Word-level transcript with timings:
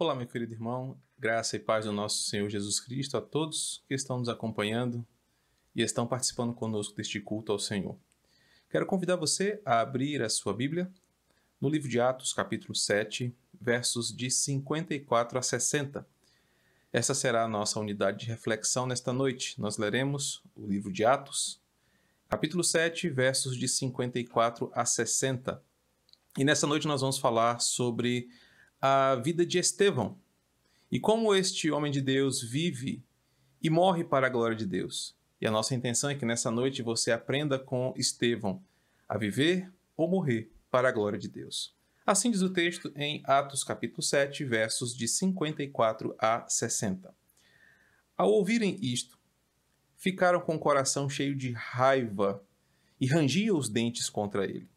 Olá, 0.00 0.14
meu 0.14 0.28
querido 0.28 0.52
irmão, 0.52 0.96
graça 1.18 1.56
e 1.56 1.58
paz 1.58 1.84
do 1.84 1.92
nosso 1.92 2.22
Senhor 2.22 2.48
Jesus 2.48 2.78
Cristo 2.78 3.16
a 3.16 3.20
todos 3.20 3.82
que 3.88 3.94
estão 3.94 4.20
nos 4.20 4.28
acompanhando 4.28 5.04
e 5.74 5.82
estão 5.82 6.06
participando 6.06 6.54
conosco 6.54 6.94
deste 6.94 7.18
culto 7.18 7.50
ao 7.50 7.58
Senhor. 7.58 7.98
Quero 8.70 8.86
convidar 8.86 9.16
você 9.16 9.60
a 9.64 9.80
abrir 9.80 10.22
a 10.22 10.28
sua 10.28 10.54
Bíblia 10.54 10.88
no 11.60 11.68
livro 11.68 11.88
de 11.88 11.98
Atos, 11.98 12.32
capítulo 12.32 12.76
7, 12.76 13.34
versos 13.60 14.16
de 14.16 14.30
54 14.30 15.36
a 15.36 15.42
60. 15.42 16.06
Essa 16.92 17.12
será 17.12 17.42
a 17.42 17.48
nossa 17.48 17.80
unidade 17.80 18.20
de 18.20 18.26
reflexão 18.26 18.86
nesta 18.86 19.12
noite. 19.12 19.60
Nós 19.60 19.78
leremos 19.78 20.44
o 20.54 20.64
livro 20.64 20.92
de 20.92 21.04
Atos, 21.04 21.60
capítulo 22.28 22.62
7, 22.62 23.10
versos 23.10 23.56
de 23.56 23.66
54 23.66 24.70
a 24.72 24.84
60. 24.84 25.60
E 26.38 26.44
nessa 26.44 26.68
noite 26.68 26.86
nós 26.86 27.00
vamos 27.00 27.18
falar 27.18 27.58
sobre 27.58 28.28
a 28.80 29.16
vida 29.16 29.44
de 29.44 29.58
Estevão 29.58 30.18
e 30.90 30.98
como 31.00 31.34
este 31.34 31.70
homem 31.70 31.92
de 31.92 32.00
Deus 32.00 32.42
vive 32.42 33.02
e 33.62 33.68
morre 33.68 34.04
para 34.04 34.26
a 34.26 34.30
glória 34.30 34.56
de 34.56 34.66
Deus. 34.66 35.16
E 35.40 35.46
a 35.46 35.50
nossa 35.50 35.74
intenção 35.74 36.10
é 36.10 36.14
que 36.14 36.24
nessa 36.24 36.50
noite 36.50 36.82
você 36.82 37.12
aprenda 37.12 37.58
com 37.58 37.92
Estevão 37.96 38.62
a 39.08 39.16
viver 39.18 39.72
ou 39.96 40.08
morrer 40.08 40.50
para 40.70 40.88
a 40.88 40.92
glória 40.92 41.18
de 41.18 41.28
Deus. 41.28 41.74
Assim 42.06 42.30
diz 42.30 42.40
o 42.40 42.50
texto 42.50 42.92
em 42.96 43.22
Atos 43.24 43.62
capítulo 43.62 44.02
7, 44.02 44.44
versos 44.44 44.96
de 44.96 45.06
54 45.06 46.14
a 46.18 46.48
60. 46.48 47.14
Ao 48.16 48.30
ouvirem 48.30 48.78
isto, 48.80 49.18
ficaram 49.96 50.40
com 50.40 50.56
o 50.56 50.58
coração 50.58 51.08
cheio 51.08 51.36
de 51.36 51.52
raiva 51.52 52.42
e 53.00 53.06
rangiam 53.06 53.58
os 53.58 53.68
dentes 53.68 54.08
contra 54.08 54.44
ele. 54.44 54.68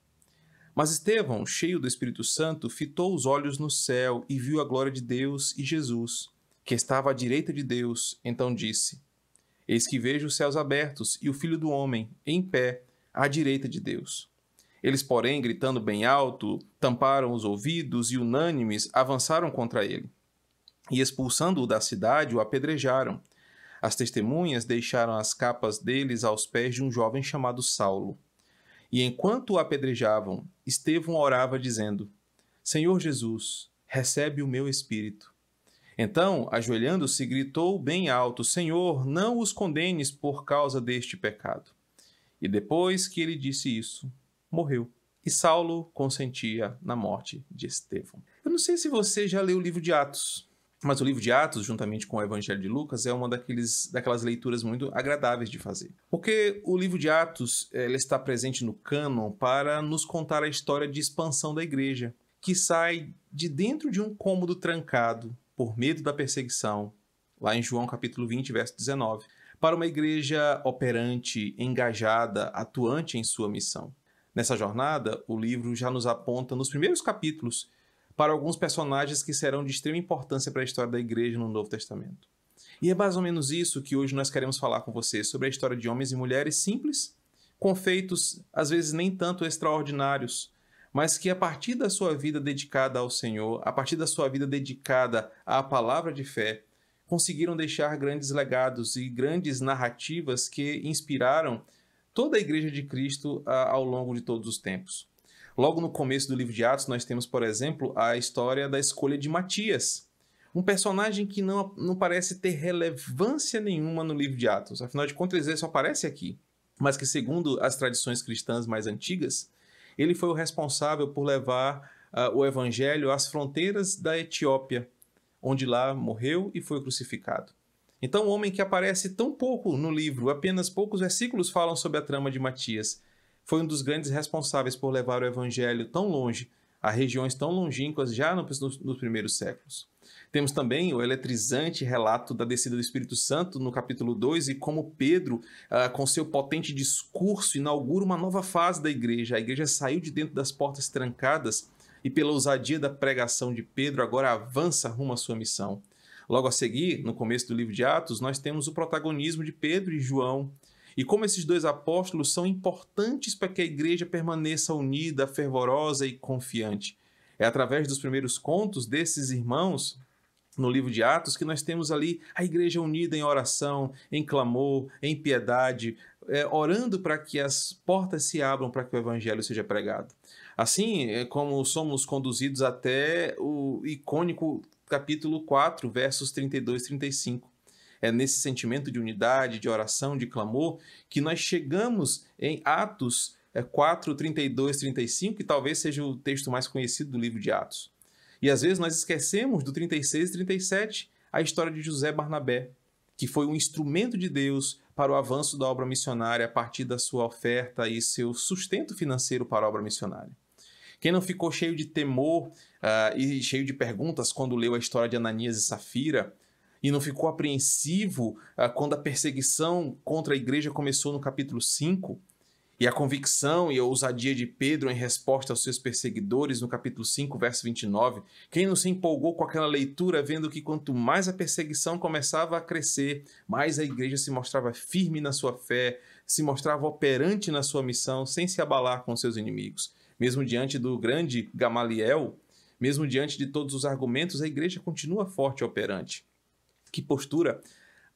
Mas 0.73 0.91
Estevão, 0.91 1.45
cheio 1.45 1.79
do 1.79 1.87
Espírito 1.87 2.23
Santo, 2.23 2.69
fitou 2.69 3.13
os 3.13 3.25
olhos 3.25 3.57
no 3.57 3.69
céu 3.69 4.23
e 4.29 4.39
viu 4.39 4.61
a 4.61 4.65
glória 4.65 4.91
de 4.91 5.01
Deus 5.01 5.57
e 5.57 5.63
Jesus, 5.63 6.29
que 6.63 6.73
estava 6.73 7.11
à 7.11 7.13
direita 7.13 7.51
de 7.51 7.61
Deus. 7.61 8.19
Então 8.23 8.55
disse: 8.55 9.01
Eis 9.67 9.85
que 9.85 9.99
vejo 9.99 10.27
os 10.27 10.35
céus 10.35 10.55
abertos 10.55 11.17
e 11.21 11.29
o 11.29 11.33
Filho 11.33 11.57
do 11.57 11.69
Homem, 11.69 12.09
em 12.25 12.41
pé, 12.41 12.83
à 13.13 13.27
direita 13.27 13.67
de 13.67 13.79
Deus. 13.81 14.29
Eles, 14.81 15.03
porém, 15.03 15.41
gritando 15.41 15.79
bem 15.79 16.05
alto, 16.05 16.57
tamparam 16.79 17.33
os 17.33 17.43
ouvidos 17.43 18.11
e, 18.11 18.17
unânimes, 18.17 18.89
avançaram 18.93 19.51
contra 19.51 19.85
ele. 19.85 20.09
E, 20.89 20.99
expulsando-o 20.99 21.67
da 21.67 21.79
cidade, 21.79 22.35
o 22.35 22.39
apedrejaram. 22.39 23.21
As 23.81 23.95
testemunhas 23.95 24.65
deixaram 24.65 25.13
as 25.15 25.33
capas 25.33 25.79
deles 25.79 26.23
aos 26.23 26.47
pés 26.47 26.75
de 26.75 26.83
um 26.83 26.91
jovem 26.91 27.21
chamado 27.21 27.61
Saulo. 27.61 28.17
E 28.91 29.03
enquanto 29.03 29.51
o 29.51 29.59
apedrejavam, 29.59 30.45
Estevão 30.65 31.15
orava, 31.15 31.57
dizendo: 31.57 32.11
Senhor 32.63 32.99
Jesus, 32.99 33.69
recebe 33.87 34.41
o 34.41 34.47
meu 34.47 34.67
espírito. 34.67 35.33
Então, 35.97 36.49
ajoelhando-se, 36.51 37.25
gritou 37.25 37.79
bem 37.79 38.09
alto: 38.09 38.43
Senhor, 38.43 39.05
não 39.05 39.39
os 39.39 39.53
condenes 39.53 40.11
por 40.11 40.43
causa 40.43 40.81
deste 40.81 41.15
pecado. 41.15 41.71
E 42.41 42.47
depois 42.47 43.07
que 43.07 43.21
ele 43.21 43.35
disse 43.35 43.77
isso, 43.77 44.11
morreu. 44.49 44.89
E 45.23 45.29
Saulo 45.29 45.91
consentia 45.93 46.75
na 46.81 46.95
morte 46.95 47.45
de 47.51 47.67
Estevão. 47.67 48.21
Eu 48.43 48.49
não 48.49 48.57
sei 48.57 48.75
se 48.75 48.89
você 48.89 49.27
já 49.27 49.39
leu 49.41 49.57
o 49.57 49.61
livro 49.61 49.79
de 49.79 49.93
Atos. 49.93 50.49
Mas 50.83 50.99
o 50.99 51.05
livro 51.05 51.21
de 51.21 51.31
Atos, 51.31 51.63
juntamente 51.63 52.07
com 52.07 52.17
o 52.17 52.23
Evangelho 52.23 52.59
de 52.59 52.67
Lucas, 52.67 53.05
é 53.05 53.13
uma 53.13 53.29
daqueles, 53.29 53.87
daquelas 53.91 54.23
leituras 54.23 54.63
muito 54.63 54.89
agradáveis 54.93 55.49
de 55.49 55.59
fazer. 55.59 55.93
Porque 56.09 56.59
o 56.65 56.75
livro 56.75 56.97
de 56.97 57.07
Atos 57.07 57.69
ele 57.71 57.95
está 57.95 58.17
presente 58.17 58.65
no 58.65 58.73
cânon 58.73 59.31
para 59.31 59.79
nos 59.81 60.03
contar 60.03 60.41
a 60.41 60.47
história 60.47 60.87
de 60.87 60.99
expansão 60.99 61.53
da 61.53 61.61
igreja, 61.61 62.15
que 62.41 62.55
sai 62.55 63.13
de 63.31 63.47
dentro 63.47 63.91
de 63.91 64.01
um 64.01 64.15
cômodo 64.15 64.55
trancado 64.55 65.37
por 65.55 65.77
medo 65.77 66.01
da 66.01 66.11
perseguição, 66.11 66.91
lá 67.39 67.55
em 67.55 67.61
João 67.61 67.85
capítulo 67.85 68.27
20, 68.27 68.51
verso 68.51 68.75
19, 68.75 69.27
para 69.59 69.75
uma 69.75 69.85
igreja 69.85 70.59
operante, 70.65 71.53
engajada, 71.59 72.45
atuante 72.45 73.19
em 73.19 73.23
sua 73.23 73.47
missão. 73.47 73.93
Nessa 74.33 74.57
jornada, 74.57 75.23
o 75.27 75.39
livro 75.39 75.75
já 75.75 75.91
nos 75.91 76.07
aponta 76.07 76.55
nos 76.55 76.69
primeiros 76.69 77.01
capítulos 77.01 77.69
para 78.21 78.33
alguns 78.33 78.55
personagens 78.55 79.23
que 79.23 79.33
serão 79.33 79.65
de 79.65 79.71
extrema 79.71 79.97
importância 79.97 80.51
para 80.51 80.61
a 80.61 80.63
história 80.63 80.91
da 80.91 80.99
igreja 80.99 81.39
no 81.39 81.47
Novo 81.47 81.67
Testamento. 81.67 82.27
E 82.79 82.91
é 82.91 82.93
mais 82.93 83.15
ou 83.15 83.21
menos 83.23 83.49
isso 83.49 83.81
que 83.81 83.95
hoje 83.95 84.13
nós 84.13 84.29
queremos 84.29 84.59
falar 84.59 84.81
com 84.81 84.91
você 84.91 85.23
sobre 85.23 85.47
a 85.47 85.49
história 85.49 85.75
de 85.75 85.89
homens 85.89 86.11
e 86.11 86.15
mulheres 86.15 86.57
simples, 86.57 87.17
com 87.57 87.73
feitos 87.73 88.39
às 88.53 88.69
vezes 88.69 88.93
nem 88.93 89.09
tanto 89.09 89.43
extraordinários, 89.43 90.51
mas 90.93 91.17
que 91.17 91.31
a 91.31 91.35
partir 91.35 91.73
da 91.73 91.89
sua 91.89 92.15
vida 92.15 92.39
dedicada 92.39 92.99
ao 92.99 93.09
Senhor, 93.09 93.59
a 93.65 93.71
partir 93.71 93.95
da 93.95 94.05
sua 94.05 94.29
vida 94.29 94.45
dedicada 94.45 95.31
à 95.43 95.63
palavra 95.63 96.13
de 96.13 96.23
fé, 96.23 96.63
conseguiram 97.07 97.57
deixar 97.57 97.97
grandes 97.97 98.29
legados 98.29 98.97
e 98.97 99.09
grandes 99.09 99.61
narrativas 99.61 100.47
que 100.47 100.79
inspiraram 100.87 101.63
toda 102.13 102.37
a 102.37 102.39
igreja 102.39 102.69
de 102.69 102.83
Cristo 102.83 103.41
ao 103.47 103.83
longo 103.83 104.13
de 104.13 104.21
todos 104.21 104.47
os 104.47 104.59
tempos. 104.59 105.09
Logo 105.57 105.81
no 105.81 105.89
começo 105.89 106.27
do 106.27 106.35
livro 106.35 106.53
de 106.53 106.63
Atos, 106.63 106.87
nós 106.87 107.05
temos, 107.05 107.25
por 107.25 107.43
exemplo, 107.43 107.93
a 107.95 108.15
história 108.15 108.69
da 108.69 108.79
escolha 108.79 109.17
de 109.17 109.27
Matias, 109.27 110.09
um 110.53 110.61
personagem 110.61 111.25
que 111.25 111.41
não, 111.41 111.73
não 111.77 111.95
parece 111.95 112.39
ter 112.39 112.51
relevância 112.51 113.59
nenhuma 113.59 114.03
no 114.03 114.13
livro 114.13 114.37
de 114.37 114.47
Atos. 114.47 114.81
Afinal 114.81 115.07
de 115.07 115.13
contas, 115.13 115.47
ele 115.47 115.57
só 115.57 115.67
aparece 115.67 116.05
aqui. 116.05 116.37
Mas 116.79 116.97
que, 116.97 117.05
segundo 117.05 117.59
as 117.61 117.75
tradições 117.75 118.21
cristãs 118.21 118.65
mais 118.65 118.87
antigas, 118.87 119.49
ele 119.97 120.15
foi 120.15 120.29
o 120.29 120.33
responsável 120.33 121.09
por 121.09 121.23
levar 121.23 121.91
uh, 122.11 122.35
o 122.35 122.45
evangelho 122.45 123.11
às 123.11 123.27
fronteiras 123.27 123.95
da 123.95 124.17
Etiópia, 124.17 124.89
onde 125.41 125.65
lá 125.65 125.93
morreu 125.93 126.51
e 126.53 126.61
foi 126.61 126.81
crucificado. 126.81 127.53
Então, 128.01 128.25
o 128.25 128.29
homem 128.29 128.51
que 128.51 128.61
aparece 128.61 129.11
tão 129.11 129.31
pouco 129.31 129.77
no 129.77 129.91
livro, 129.91 130.29
apenas 130.29 130.69
poucos 130.69 131.01
versículos 131.01 131.49
falam 131.49 131.75
sobre 131.75 131.99
a 131.99 132.01
trama 132.01 132.31
de 132.31 132.39
Matias, 132.39 133.01
foi 133.45 133.61
um 133.61 133.67
dos 133.67 133.81
grandes 133.81 134.09
responsáveis 134.09 134.75
por 134.75 134.91
levar 134.91 135.21
o 135.23 135.25
evangelho 135.25 135.85
tão 135.85 136.07
longe, 136.07 136.49
a 136.81 136.89
regiões 136.89 137.35
tão 137.35 137.51
longínquas 137.51 138.13
já 138.13 138.35
nos, 138.35 138.59
nos 138.79 138.97
primeiros 138.97 139.37
séculos. 139.37 139.87
Temos 140.31 140.51
também 140.51 140.93
o 140.93 141.01
eletrizante 141.01 141.83
relato 141.83 142.33
da 142.33 142.45
descida 142.45 142.75
do 142.75 142.81
Espírito 142.81 143.15
Santo 143.15 143.59
no 143.59 143.71
capítulo 143.71 144.15
2 144.15 144.49
e 144.49 144.55
como 144.55 144.95
Pedro, 144.97 145.41
ah, 145.69 145.89
com 145.89 146.07
seu 146.07 146.25
potente 146.25 146.73
discurso, 146.73 147.57
inaugura 147.57 148.05
uma 148.05 148.17
nova 148.17 148.41
fase 148.41 148.81
da 148.81 148.89
igreja. 148.89 149.35
A 149.35 149.39
igreja 149.39 149.67
saiu 149.67 149.99
de 149.99 150.09
dentro 150.09 150.33
das 150.33 150.51
portas 150.51 150.87
trancadas 150.87 151.69
e, 152.03 152.09
pela 152.09 152.31
ousadia 152.31 152.79
da 152.79 152.89
pregação 152.89 153.53
de 153.53 153.61
Pedro, 153.61 154.01
agora 154.01 154.31
avança 154.31 154.89
rumo 154.89 155.13
à 155.13 155.17
sua 155.17 155.35
missão. 155.35 155.81
Logo 156.29 156.47
a 156.47 156.51
seguir, 156.51 157.03
no 157.03 157.13
começo 157.13 157.49
do 157.49 157.53
livro 157.53 157.73
de 157.73 157.83
Atos, 157.83 158.21
nós 158.21 158.39
temos 158.39 158.67
o 158.67 158.71
protagonismo 158.71 159.43
de 159.43 159.51
Pedro 159.51 159.93
e 159.93 159.99
João, 159.99 160.49
e 160.95 161.03
como 161.03 161.25
esses 161.25 161.45
dois 161.45 161.65
apóstolos 161.65 162.33
são 162.33 162.45
importantes 162.45 163.35
para 163.35 163.47
que 163.47 163.61
a 163.61 163.65
igreja 163.65 164.05
permaneça 164.05 164.73
unida, 164.73 165.27
fervorosa 165.27 166.05
e 166.05 166.13
confiante. 166.13 166.97
É 167.37 167.45
através 167.45 167.87
dos 167.87 167.99
primeiros 167.99 168.37
contos 168.37 168.85
desses 168.85 169.31
irmãos 169.31 169.99
no 170.57 170.69
livro 170.69 170.91
de 170.91 171.01
Atos 171.01 171.37
que 171.37 171.45
nós 171.45 171.61
temos 171.61 171.91
ali 171.91 172.21
a 172.35 172.43
igreja 172.43 172.81
unida 172.81 173.15
em 173.15 173.23
oração, 173.23 173.93
em 174.11 174.23
clamor, 174.23 174.87
em 175.01 175.15
piedade, 175.15 175.97
é, 176.27 176.45
orando 176.45 176.99
para 176.99 177.17
que 177.17 177.39
as 177.39 177.73
portas 177.73 178.25
se 178.25 178.41
abram 178.41 178.69
para 178.69 178.83
que 178.83 178.95
o 178.95 178.99
evangelho 178.99 179.41
seja 179.41 179.63
pregado. 179.63 180.13
Assim 180.55 181.09
é 181.09 181.25
como 181.25 181.63
somos 181.65 182.05
conduzidos 182.05 182.61
até 182.61 183.35
o 183.39 183.81
icônico 183.85 184.61
capítulo 184.85 185.41
4, 185.43 185.89
versos 185.89 186.31
32 186.31 186.83
e 186.83 186.87
35 186.87 187.50
é 188.01 188.11
nesse 188.11 188.39
sentimento 188.39 188.91
de 188.91 188.99
unidade, 188.99 189.59
de 189.59 189.69
oração, 189.69 190.17
de 190.17 190.27
clamor, 190.27 190.79
que 191.09 191.21
nós 191.21 191.39
chegamos 191.39 192.25
em 192.39 192.61
Atos 192.65 193.35
4, 193.71 194.15
32, 194.15 194.77
35, 194.77 195.37
que 195.37 195.43
talvez 195.43 195.79
seja 195.79 196.03
o 196.03 196.15
texto 196.15 196.49
mais 196.49 196.67
conhecido 196.67 197.11
do 197.11 197.19
livro 197.19 197.39
de 197.39 197.51
Atos. 197.51 197.91
E 198.41 198.49
às 198.49 198.61
vezes 198.61 198.79
nós 198.79 198.95
esquecemos 198.95 199.63
do 199.63 199.71
36 199.71 200.29
e 200.29 200.33
37, 200.33 201.11
a 201.31 201.41
história 201.41 201.71
de 201.71 201.81
José 201.81 202.11
Barnabé, 202.11 202.71
que 203.15 203.27
foi 203.27 203.45
um 203.45 203.55
instrumento 203.55 204.17
de 204.17 204.29
Deus 204.29 204.79
para 204.95 205.11
o 205.11 205.15
avanço 205.15 205.57
da 205.57 205.67
obra 205.67 205.85
missionária 205.85 206.45
a 206.45 206.49
partir 206.49 206.85
da 206.85 206.97
sua 206.97 207.25
oferta 207.25 207.87
e 207.87 208.01
seu 208.01 208.33
sustento 208.33 208.95
financeiro 208.95 209.45
para 209.45 209.65
a 209.65 209.69
obra 209.69 209.81
missionária. 209.81 210.31
Quem 210.99 211.11
não 211.11 211.21
ficou 211.21 211.51
cheio 211.51 211.75
de 211.75 211.85
temor 211.85 212.47
uh, 212.47 213.17
e 213.17 213.41
cheio 213.41 213.65
de 213.65 213.73
perguntas 213.73 214.31
quando 214.31 214.55
leu 214.55 214.75
a 214.75 214.79
história 214.79 215.09
de 215.09 215.15
Ananias 215.15 215.57
e 215.57 215.61
Safira, 215.61 216.33
e 216.81 216.91
não 216.91 217.01
ficou 217.01 217.29
apreensivo 217.29 218.37
ah, 218.57 218.69
quando 218.69 218.93
a 218.93 218.97
perseguição 218.97 219.97
contra 220.03 220.33
a 220.33 220.37
igreja 220.37 220.71
começou 220.71 221.13
no 221.13 221.19
capítulo 221.19 221.61
5? 221.61 222.19
E 222.79 222.87
a 222.87 222.91
convicção 222.91 223.71
e 223.71 223.77
a 223.77 223.83
ousadia 223.83 224.33
de 224.33 224.47
Pedro 224.47 224.89
em 224.89 224.95
resposta 224.95 225.53
aos 225.53 225.61
seus 225.61 225.77
perseguidores 225.77 226.61
no 226.61 226.67
capítulo 226.67 227.05
5, 227.05 227.37
verso 227.37 227.63
29. 227.63 228.23
Quem 228.49 228.65
não 228.65 228.75
se 228.75 228.89
empolgou 228.89 229.35
com 229.35 229.43
aquela 229.43 229.67
leitura, 229.67 230.23
vendo 230.23 230.49
que 230.49 230.63
quanto 230.63 230.91
mais 230.91 231.27
a 231.27 231.33
perseguição 231.33 231.99
começava 231.99 232.57
a 232.57 232.61
crescer, 232.61 233.23
mais 233.47 233.77
a 233.77 233.83
igreja 233.83 234.17
se 234.17 234.31
mostrava 234.31 234.73
firme 234.73 235.21
na 235.21 235.31
sua 235.31 235.53
fé, 235.53 236.01
se 236.25 236.41
mostrava 236.41 236.87
operante 236.87 237.51
na 237.51 237.61
sua 237.61 237.83
missão, 237.83 238.25
sem 238.25 238.47
se 238.47 238.59
abalar 238.59 239.03
com 239.03 239.15
seus 239.15 239.37
inimigos. 239.37 239.93
Mesmo 240.19 240.43
diante 240.43 240.79
do 240.79 240.97
grande 240.97 241.51
Gamaliel, 241.53 242.35
Mesmo 242.81 243.05
diante 243.05 243.37
de 243.37 243.45
todos 243.45 243.75
os 243.75 243.85
argumentos, 243.85 244.41
a 244.41 244.47
igreja 244.47 244.79
continua 244.79 245.27
forte 245.27 245.59
e 245.59 245.63
operante. 245.63 246.25
Que 246.91 247.01
postura 247.01 247.61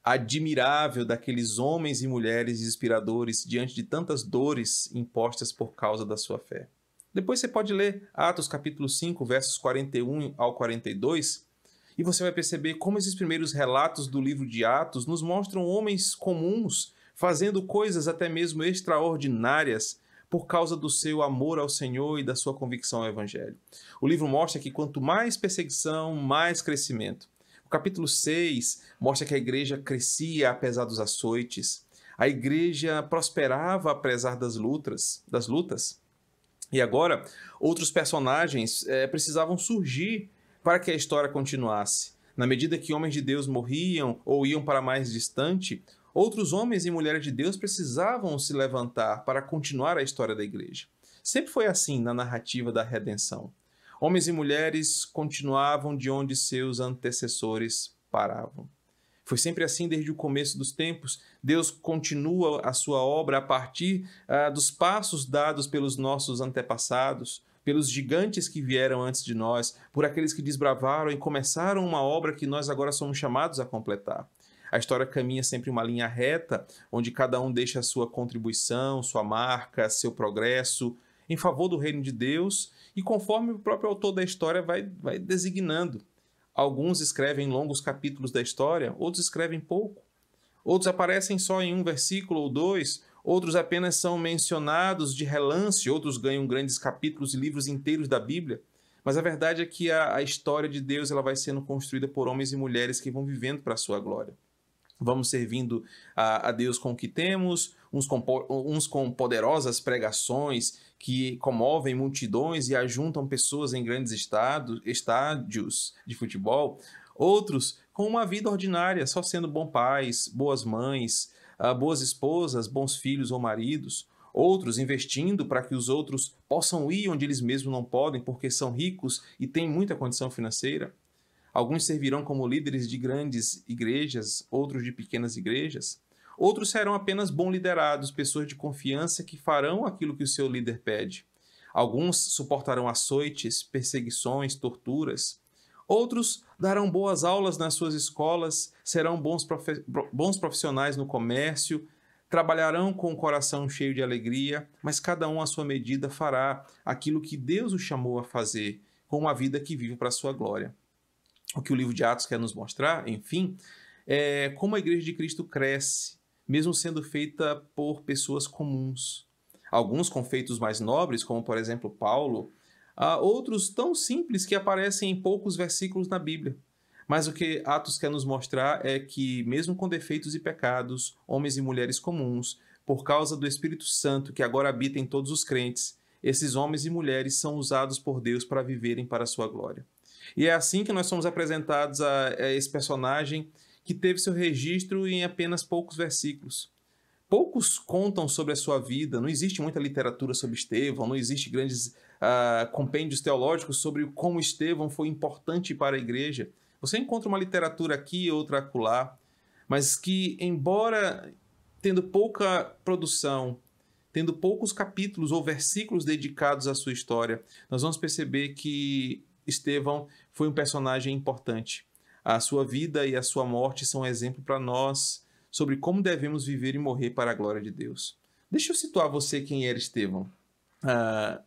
admirável 0.04 1.04
daqueles 1.04 1.58
homens 1.58 2.00
e 2.00 2.06
mulheres 2.06 2.60
inspiradores 2.60 3.44
diante 3.44 3.74
de 3.74 3.82
tantas 3.82 4.22
dores 4.22 4.88
impostas 4.94 5.50
por 5.50 5.74
causa 5.74 6.06
da 6.06 6.16
sua 6.16 6.38
fé. 6.38 6.68
Depois 7.12 7.40
você 7.40 7.48
pode 7.48 7.72
ler 7.72 8.08
Atos 8.14 8.46
capítulo 8.46 8.88
5, 8.88 9.24
versos 9.24 9.58
41 9.58 10.34
ao 10.36 10.54
42, 10.54 11.44
e 11.98 12.04
você 12.04 12.22
vai 12.22 12.30
perceber 12.30 12.74
como 12.74 12.98
esses 12.98 13.14
primeiros 13.14 13.52
relatos 13.52 14.06
do 14.06 14.20
livro 14.20 14.46
de 14.46 14.64
Atos 14.64 15.06
nos 15.06 15.22
mostram 15.22 15.64
homens 15.64 16.14
comuns 16.14 16.94
fazendo 17.16 17.62
coisas 17.62 18.06
até 18.06 18.28
mesmo 18.28 18.62
extraordinárias 18.62 19.98
por 20.28 20.46
causa 20.46 20.76
do 20.76 20.90
seu 20.90 21.22
amor 21.22 21.58
ao 21.58 21.68
Senhor 21.68 22.18
e 22.18 22.24
da 22.24 22.36
sua 22.36 22.54
convicção 22.54 23.02
ao 23.02 23.08
Evangelho. 23.08 23.56
O 24.00 24.06
livro 24.06 24.28
mostra 24.28 24.60
que 24.60 24.70
quanto 24.70 25.00
mais 25.00 25.36
perseguição, 25.36 26.14
mais 26.14 26.60
crescimento. 26.60 27.28
O 27.66 27.68
capítulo 27.68 28.06
6 28.06 28.82
mostra 29.00 29.26
que 29.26 29.34
a 29.34 29.36
igreja 29.36 29.76
crescia 29.76 30.50
apesar 30.50 30.84
dos 30.84 31.00
açoites. 31.00 31.84
A 32.16 32.28
igreja 32.28 33.02
prosperava 33.02 33.90
apesar 33.90 34.36
das 34.36 34.54
lutas, 34.54 35.24
das 35.28 35.48
lutas. 35.48 36.00
E 36.70 36.80
agora, 36.80 37.24
outros 37.58 37.90
personagens 37.90 38.86
é, 38.86 39.08
precisavam 39.08 39.58
surgir 39.58 40.30
para 40.62 40.78
que 40.78 40.92
a 40.92 40.94
história 40.94 41.28
continuasse. 41.28 42.12
Na 42.36 42.46
medida 42.46 42.78
que 42.78 42.92
homens 42.92 43.12
de 43.12 43.20
Deus 43.20 43.48
morriam 43.48 44.20
ou 44.24 44.46
iam 44.46 44.64
para 44.64 44.80
mais 44.80 45.12
distante, 45.12 45.82
outros 46.14 46.52
homens 46.52 46.86
e 46.86 46.90
mulheres 46.92 47.24
de 47.24 47.32
Deus 47.32 47.56
precisavam 47.56 48.38
se 48.38 48.52
levantar 48.52 49.24
para 49.24 49.42
continuar 49.42 49.98
a 49.98 50.04
história 50.04 50.36
da 50.36 50.44
igreja. 50.44 50.86
Sempre 51.20 51.50
foi 51.50 51.66
assim 51.66 52.00
na 52.00 52.14
narrativa 52.14 52.70
da 52.70 52.84
redenção. 52.84 53.52
Homens 54.00 54.28
e 54.28 54.32
mulheres 54.32 55.04
continuavam 55.04 55.96
de 55.96 56.10
onde 56.10 56.36
seus 56.36 56.80
antecessores 56.80 57.94
paravam. 58.10 58.68
Foi 59.24 59.38
sempre 59.38 59.64
assim 59.64 59.88
desde 59.88 60.10
o 60.10 60.14
começo 60.14 60.56
dos 60.56 60.70
tempos. 60.70 61.20
Deus 61.42 61.70
continua 61.70 62.60
a 62.60 62.72
sua 62.72 63.02
obra 63.02 63.38
a 63.38 63.42
partir 63.42 64.08
uh, 64.28 64.52
dos 64.52 64.70
passos 64.70 65.26
dados 65.26 65.66
pelos 65.66 65.96
nossos 65.96 66.40
antepassados, 66.40 67.42
pelos 67.64 67.90
gigantes 67.90 68.48
que 68.48 68.62
vieram 68.62 69.02
antes 69.02 69.24
de 69.24 69.34
nós, 69.34 69.76
por 69.92 70.04
aqueles 70.04 70.32
que 70.32 70.42
desbravaram 70.42 71.10
e 71.10 71.16
começaram 71.16 71.84
uma 71.84 72.00
obra 72.00 72.34
que 72.34 72.46
nós 72.46 72.70
agora 72.70 72.92
somos 72.92 73.18
chamados 73.18 73.58
a 73.58 73.64
completar. 73.64 74.28
A 74.70 74.78
história 74.78 75.06
caminha 75.06 75.42
sempre 75.42 75.70
uma 75.70 75.82
linha 75.82 76.06
reta, 76.06 76.64
onde 76.92 77.10
cada 77.10 77.40
um 77.40 77.50
deixa 77.50 77.80
a 77.80 77.82
sua 77.82 78.08
contribuição, 78.08 79.02
sua 79.02 79.24
marca, 79.24 79.88
seu 79.88 80.12
progresso 80.12 80.96
em 81.28 81.36
favor 81.36 81.66
do 81.66 81.76
reino 81.76 82.02
de 82.02 82.12
Deus 82.12 82.70
e 82.96 83.02
conforme 83.02 83.52
o 83.52 83.58
próprio 83.58 83.90
autor 83.90 84.12
da 84.12 84.24
história 84.24 84.62
vai, 84.62 84.82
vai 84.82 85.18
designando. 85.18 86.00
Alguns 86.54 87.02
escrevem 87.02 87.48
longos 87.48 87.82
capítulos 87.82 88.32
da 88.32 88.40
história, 88.40 88.94
outros 88.98 89.24
escrevem 89.24 89.60
pouco. 89.60 90.02
Outros 90.64 90.88
aparecem 90.88 91.38
só 91.38 91.60
em 91.62 91.74
um 91.74 91.84
versículo 91.84 92.40
ou 92.40 92.48
dois, 92.48 93.04
outros 93.22 93.54
apenas 93.54 93.96
são 93.96 94.16
mencionados 94.16 95.14
de 95.14 95.24
relance, 95.24 95.88
outros 95.90 96.16
ganham 96.16 96.46
grandes 96.46 96.78
capítulos 96.78 97.34
e 97.34 97.36
livros 97.36 97.68
inteiros 97.68 98.08
da 98.08 98.18
Bíblia. 98.18 98.62
Mas 99.04 99.16
a 99.16 99.22
verdade 99.22 99.62
é 99.62 99.66
que 99.66 99.90
a, 99.90 100.16
a 100.16 100.22
história 100.22 100.68
de 100.68 100.80
Deus 100.80 101.10
ela 101.10 101.22
vai 101.22 101.36
sendo 101.36 101.60
construída 101.60 102.08
por 102.08 102.26
homens 102.26 102.52
e 102.52 102.56
mulheres 102.56 103.00
que 103.00 103.10
vão 103.10 103.24
vivendo 103.24 103.60
para 103.60 103.74
a 103.74 103.76
sua 103.76 104.00
glória. 104.00 104.34
Vamos 104.98 105.28
servindo 105.28 105.84
a, 106.16 106.48
a 106.48 106.52
Deus 106.52 106.78
com 106.78 106.92
o 106.92 106.96
que 106.96 107.06
temos, 107.06 107.76
uns 107.92 108.06
com, 108.06 108.24
uns 108.48 108.86
com 108.86 109.12
poderosas 109.12 109.78
pregações 109.78 110.80
que 110.98 111.36
comovem 111.36 111.94
multidões 111.94 112.68
e 112.68 112.76
ajuntam 112.76 113.26
pessoas 113.26 113.74
em 113.74 113.84
grandes 113.84 114.12
estados, 114.12 114.80
estádios 114.84 115.94
de 116.06 116.14
futebol, 116.14 116.80
outros 117.14 117.78
com 117.92 118.06
uma 118.06 118.26
vida 118.26 118.50
ordinária, 118.50 119.06
só 119.06 119.22
sendo 119.22 119.48
bons 119.48 119.70
pais, 119.70 120.28
boas 120.28 120.64
mães, 120.64 121.32
ah, 121.58 121.72
boas 121.72 122.00
esposas, 122.00 122.66
bons 122.66 122.96
filhos 122.96 123.30
ou 123.30 123.38
maridos, 123.38 124.06
outros 124.32 124.78
investindo 124.78 125.46
para 125.46 125.62
que 125.62 125.74
os 125.74 125.88
outros 125.88 126.34
possam 126.46 126.92
ir 126.92 127.08
onde 127.08 127.24
eles 127.24 127.40
mesmos 127.40 127.72
não 127.72 127.82
podem 127.82 128.20
porque 128.20 128.50
são 128.50 128.72
ricos 128.72 129.22
e 129.40 129.46
têm 129.46 129.68
muita 129.68 129.94
condição 129.94 130.30
financeira. 130.30 130.94
Alguns 131.54 131.86
servirão 131.86 132.22
como 132.22 132.46
líderes 132.46 132.86
de 132.86 132.98
grandes 132.98 133.64
igrejas, 133.66 134.46
outros 134.50 134.84
de 134.84 134.92
pequenas 134.92 135.38
igrejas. 135.38 135.98
Outros 136.38 136.70
serão 136.70 136.94
apenas 136.94 137.30
bom 137.30 137.50
liderados, 137.50 138.10
pessoas 138.10 138.46
de 138.46 138.54
confiança 138.54 139.24
que 139.24 139.38
farão 139.38 139.86
aquilo 139.86 140.16
que 140.16 140.24
o 140.24 140.26
seu 140.26 140.48
líder 140.48 140.80
pede. 140.82 141.26
Alguns 141.72 142.16
suportarão 142.16 142.88
açoites, 142.88 143.62
perseguições, 143.62 144.54
torturas. 144.54 145.40
Outros 145.86 146.42
darão 146.58 146.90
boas 146.90 147.22
aulas 147.22 147.58
nas 147.58 147.74
suas 147.74 147.94
escolas, 147.94 148.72
serão 148.82 149.20
bons, 149.20 149.44
profe 149.44 149.84
bons 150.12 150.36
profissionais 150.36 150.96
no 150.96 151.06
comércio, 151.06 151.86
trabalharão 152.28 152.92
com 152.92 153.12
o 153.12 153.16
coração 153.16 153.68
cheio 153.68 153.94
de 153.94 154.02
alegria, 154.02 154.68
mas 154.82 154.98
cada 154.98 155.28
um 155.28 155.40
à 155.40 155.46
sua 155.46 155.64
medida 155.64 156.10
fará 156.10 156.66
aquilo 156.84 157.20
que 157.20 157.36
Deus 157.36 157.72
o 157.72 157.78
chamou 157.78 158.18
a 158.18 158.24
fazer, 158.24 158.80
com 159.06 159.18
uma 159.18 159.34
vida 159.34 159.60
que 159.60 159.76
vive 159.76 159.96
para 159.96 160.08
a 160.08 160.12
sua 160.12 160.32
glória. 160.32 160.74
O 161.54 161.62
que 161.62 161.72
o 161.72 161.76
livro 161.76 161.94
de 161.94 162.02
Atos 162.02 162.26
quer 162.26 162.38
nos 162.38 162.52
mostrar, 162.54 163.08
enfim, 163.08 163.56
é 164.06 164.50
como 164.56 164.74
a 164.74 164.78
igreja 164.78 165.04
de 165.04 165.12
Cristo 165.12 165.44
cresce 165.44 166.15
mesmo 166.46 166.72
sendo 166.72 167.02
feita 167.02 167.56
por 167.74 168.02
pessoas 168.02 168.46
comuns. 168.46 169.26
Alguns 169.70 170.08
com 170.08 170.24
feitos 170.24 170.58
mais 170.58 170.80
nobres, 170.80 171.24
como 171.24 171.42
por 171.42 171.58
exemplo 171.58 171.90
Paulo, 171.90 172.52
há 172.96 173.18
outros 173.18 173.68
tão 173.68 173.94
simples 173.94 174.46
que 174.46 174.54
aparecem 174.54 175.10
em 175.10 175.20
poucos 175.20 175.56
versículos 175.56 176.08
na 176.08 176.18
Bíblia. 176.18 176.56
Mas 177.08 177.26
o 177.26 177.32
que 177.32 177.62
Atos 177.64 177.98
quer 177.98 178.10
nos 178.10 178.24
mostrar 178.24 178.84
é 178.84 178.98
que, 178.98 179.44
mesmo 179.44 179.76
com 179.76 179.88
defeitos 179.88 180.34
e 180.34 180.40
pecados, 180.40 181.16
homens 181.26 181.56
e 181.56 181.62
mulheres 181.62 182.00
comuns, 182.00 182.58
por 182.84 183.04
causa 183.04 183.36
do 183.36 183.46
Espírito 183.46 183.84
Santo 183.84 184.32
que 184.32 184.42
agora 184.42 184.68
habita 184.68 184.98
em 184.98 185.06
todos 185.06 185.30
os 185.30 185.44
crentes, 185.44 185.98
esses 186.22 186.56
homens 186.56 186.84
e 186.84 186.90
mulheres 186.90 187.36
são 187.36 187.56
usados 187.56 187.98
por 187.98 188.20
Deus 188.20 188.44
para 188.44 188.62
viverem 188.62 189.06
para 189.06 189.24
a 189.24 189.26
sua 189.26 189.46
glória. 189.46 189.84
E 190.36 190.46
é 190.46 190.52
assim 190.52 190.82
que 190.82 190.92
nós 190.92 191.06
somos 191.06 191.26
apresentados 191.26 192.00
a, 192.00 192.28
a 192.28 192.52
esse 192.52 192.68
personagem 192.68 193.48
que 193.86 193.94
teve 193.94 194.18
seu 194.18 194.32
registro 194.32 195.06
em 195.06 195.22
apenas 195.22 195.62
poucos 195.62 195.96
versículos. 195.96 196.72
Poucos 197.28 197.78
contam 197.78 198.28
sobre 198.28 198.52
a 198.52 198.56
sua 198.56 198.80
vida, 198.80 199.20
não 199.20 199.28
existe 199.28 199.62
muita 199.62 199.78
literatura 199.78 200.34
sobre 200.34 200.56
Estevão, 200.56 201.06
não 201.06 201.14
existe 201.14 201.48
grandes 201.48 201.94
uh, 202.16 202.70
compêndios 202.72 203.20
teológicos 203.20 203.80
sobre 203.80 204.04
como 204.08 204.40
Estevão 204.40 204.90
foi 204.90 205.06
importante 205.06 205.72
para 205.72 205.96
a 205.96 205.98
igreja. 206.00 206.50
Você 206.80 206.98
encontra 206.98 207.28
uma 207.28 207.38
literatura 207.38 207.94
aqui 207.94 208.24
e 208.24 208.30
outra 208.30 208.58
acolá, 208.58 209.16
mas 209.68 209.96
que, 209.96 210.36
embora 210.40 211.32
tendo 211.80 212.02
pouca 212.02 212.76
produção, 212.84 213.60
tendo 214.12 214.32
poucos 214.32 214.72
capítulos 214.72 215.30
ou 215.30 215.44
versículos 215.44 216.04
dedicados 216.04 216.66
à 216.66 216.74
sua 216.74 216.92
história, 216.92 217.40
nós 217.70 217.82
vamos 217.82 217.96
perceber 217.96 218.50
que 218.50 219.22
Estevão 219.46 220.08
foi 220.32 220.48
um 220.48 220.52
personagem 220.52 221.14
importante. 221.14 221.86
A 222.26 222.40
sua 222.40 222.64
vida 222.64 223.06
e 223.06 223.14
a 223.14 223.22
sua 223.22 223.44
morte 223.44 223.86
são 223.86 224.00
um 224.00 224.04
exemplo 224.04 224.42
para 224.42 224.58
nós 224.58 225.24
sobre 225.48 225.76
como 225.76 226.02
devemos 226.02 226.44
viver 226.44 226.74
e 226.74 226.78
morrer 226.78 227.10
para 227.10 227.30
a 227.30 227.34
glória 227.34 227.62
de 227.62 227.70
Deus. 227.70 228.18
Deixa 228.50 228.72
eu 228.72 228.74
situar 228.74 229.08
você 229.08 229.42
quem 229.42 229.68
era 229.68 229.78
Estevão. 229.78 230.28
Uh, 230.82 231.40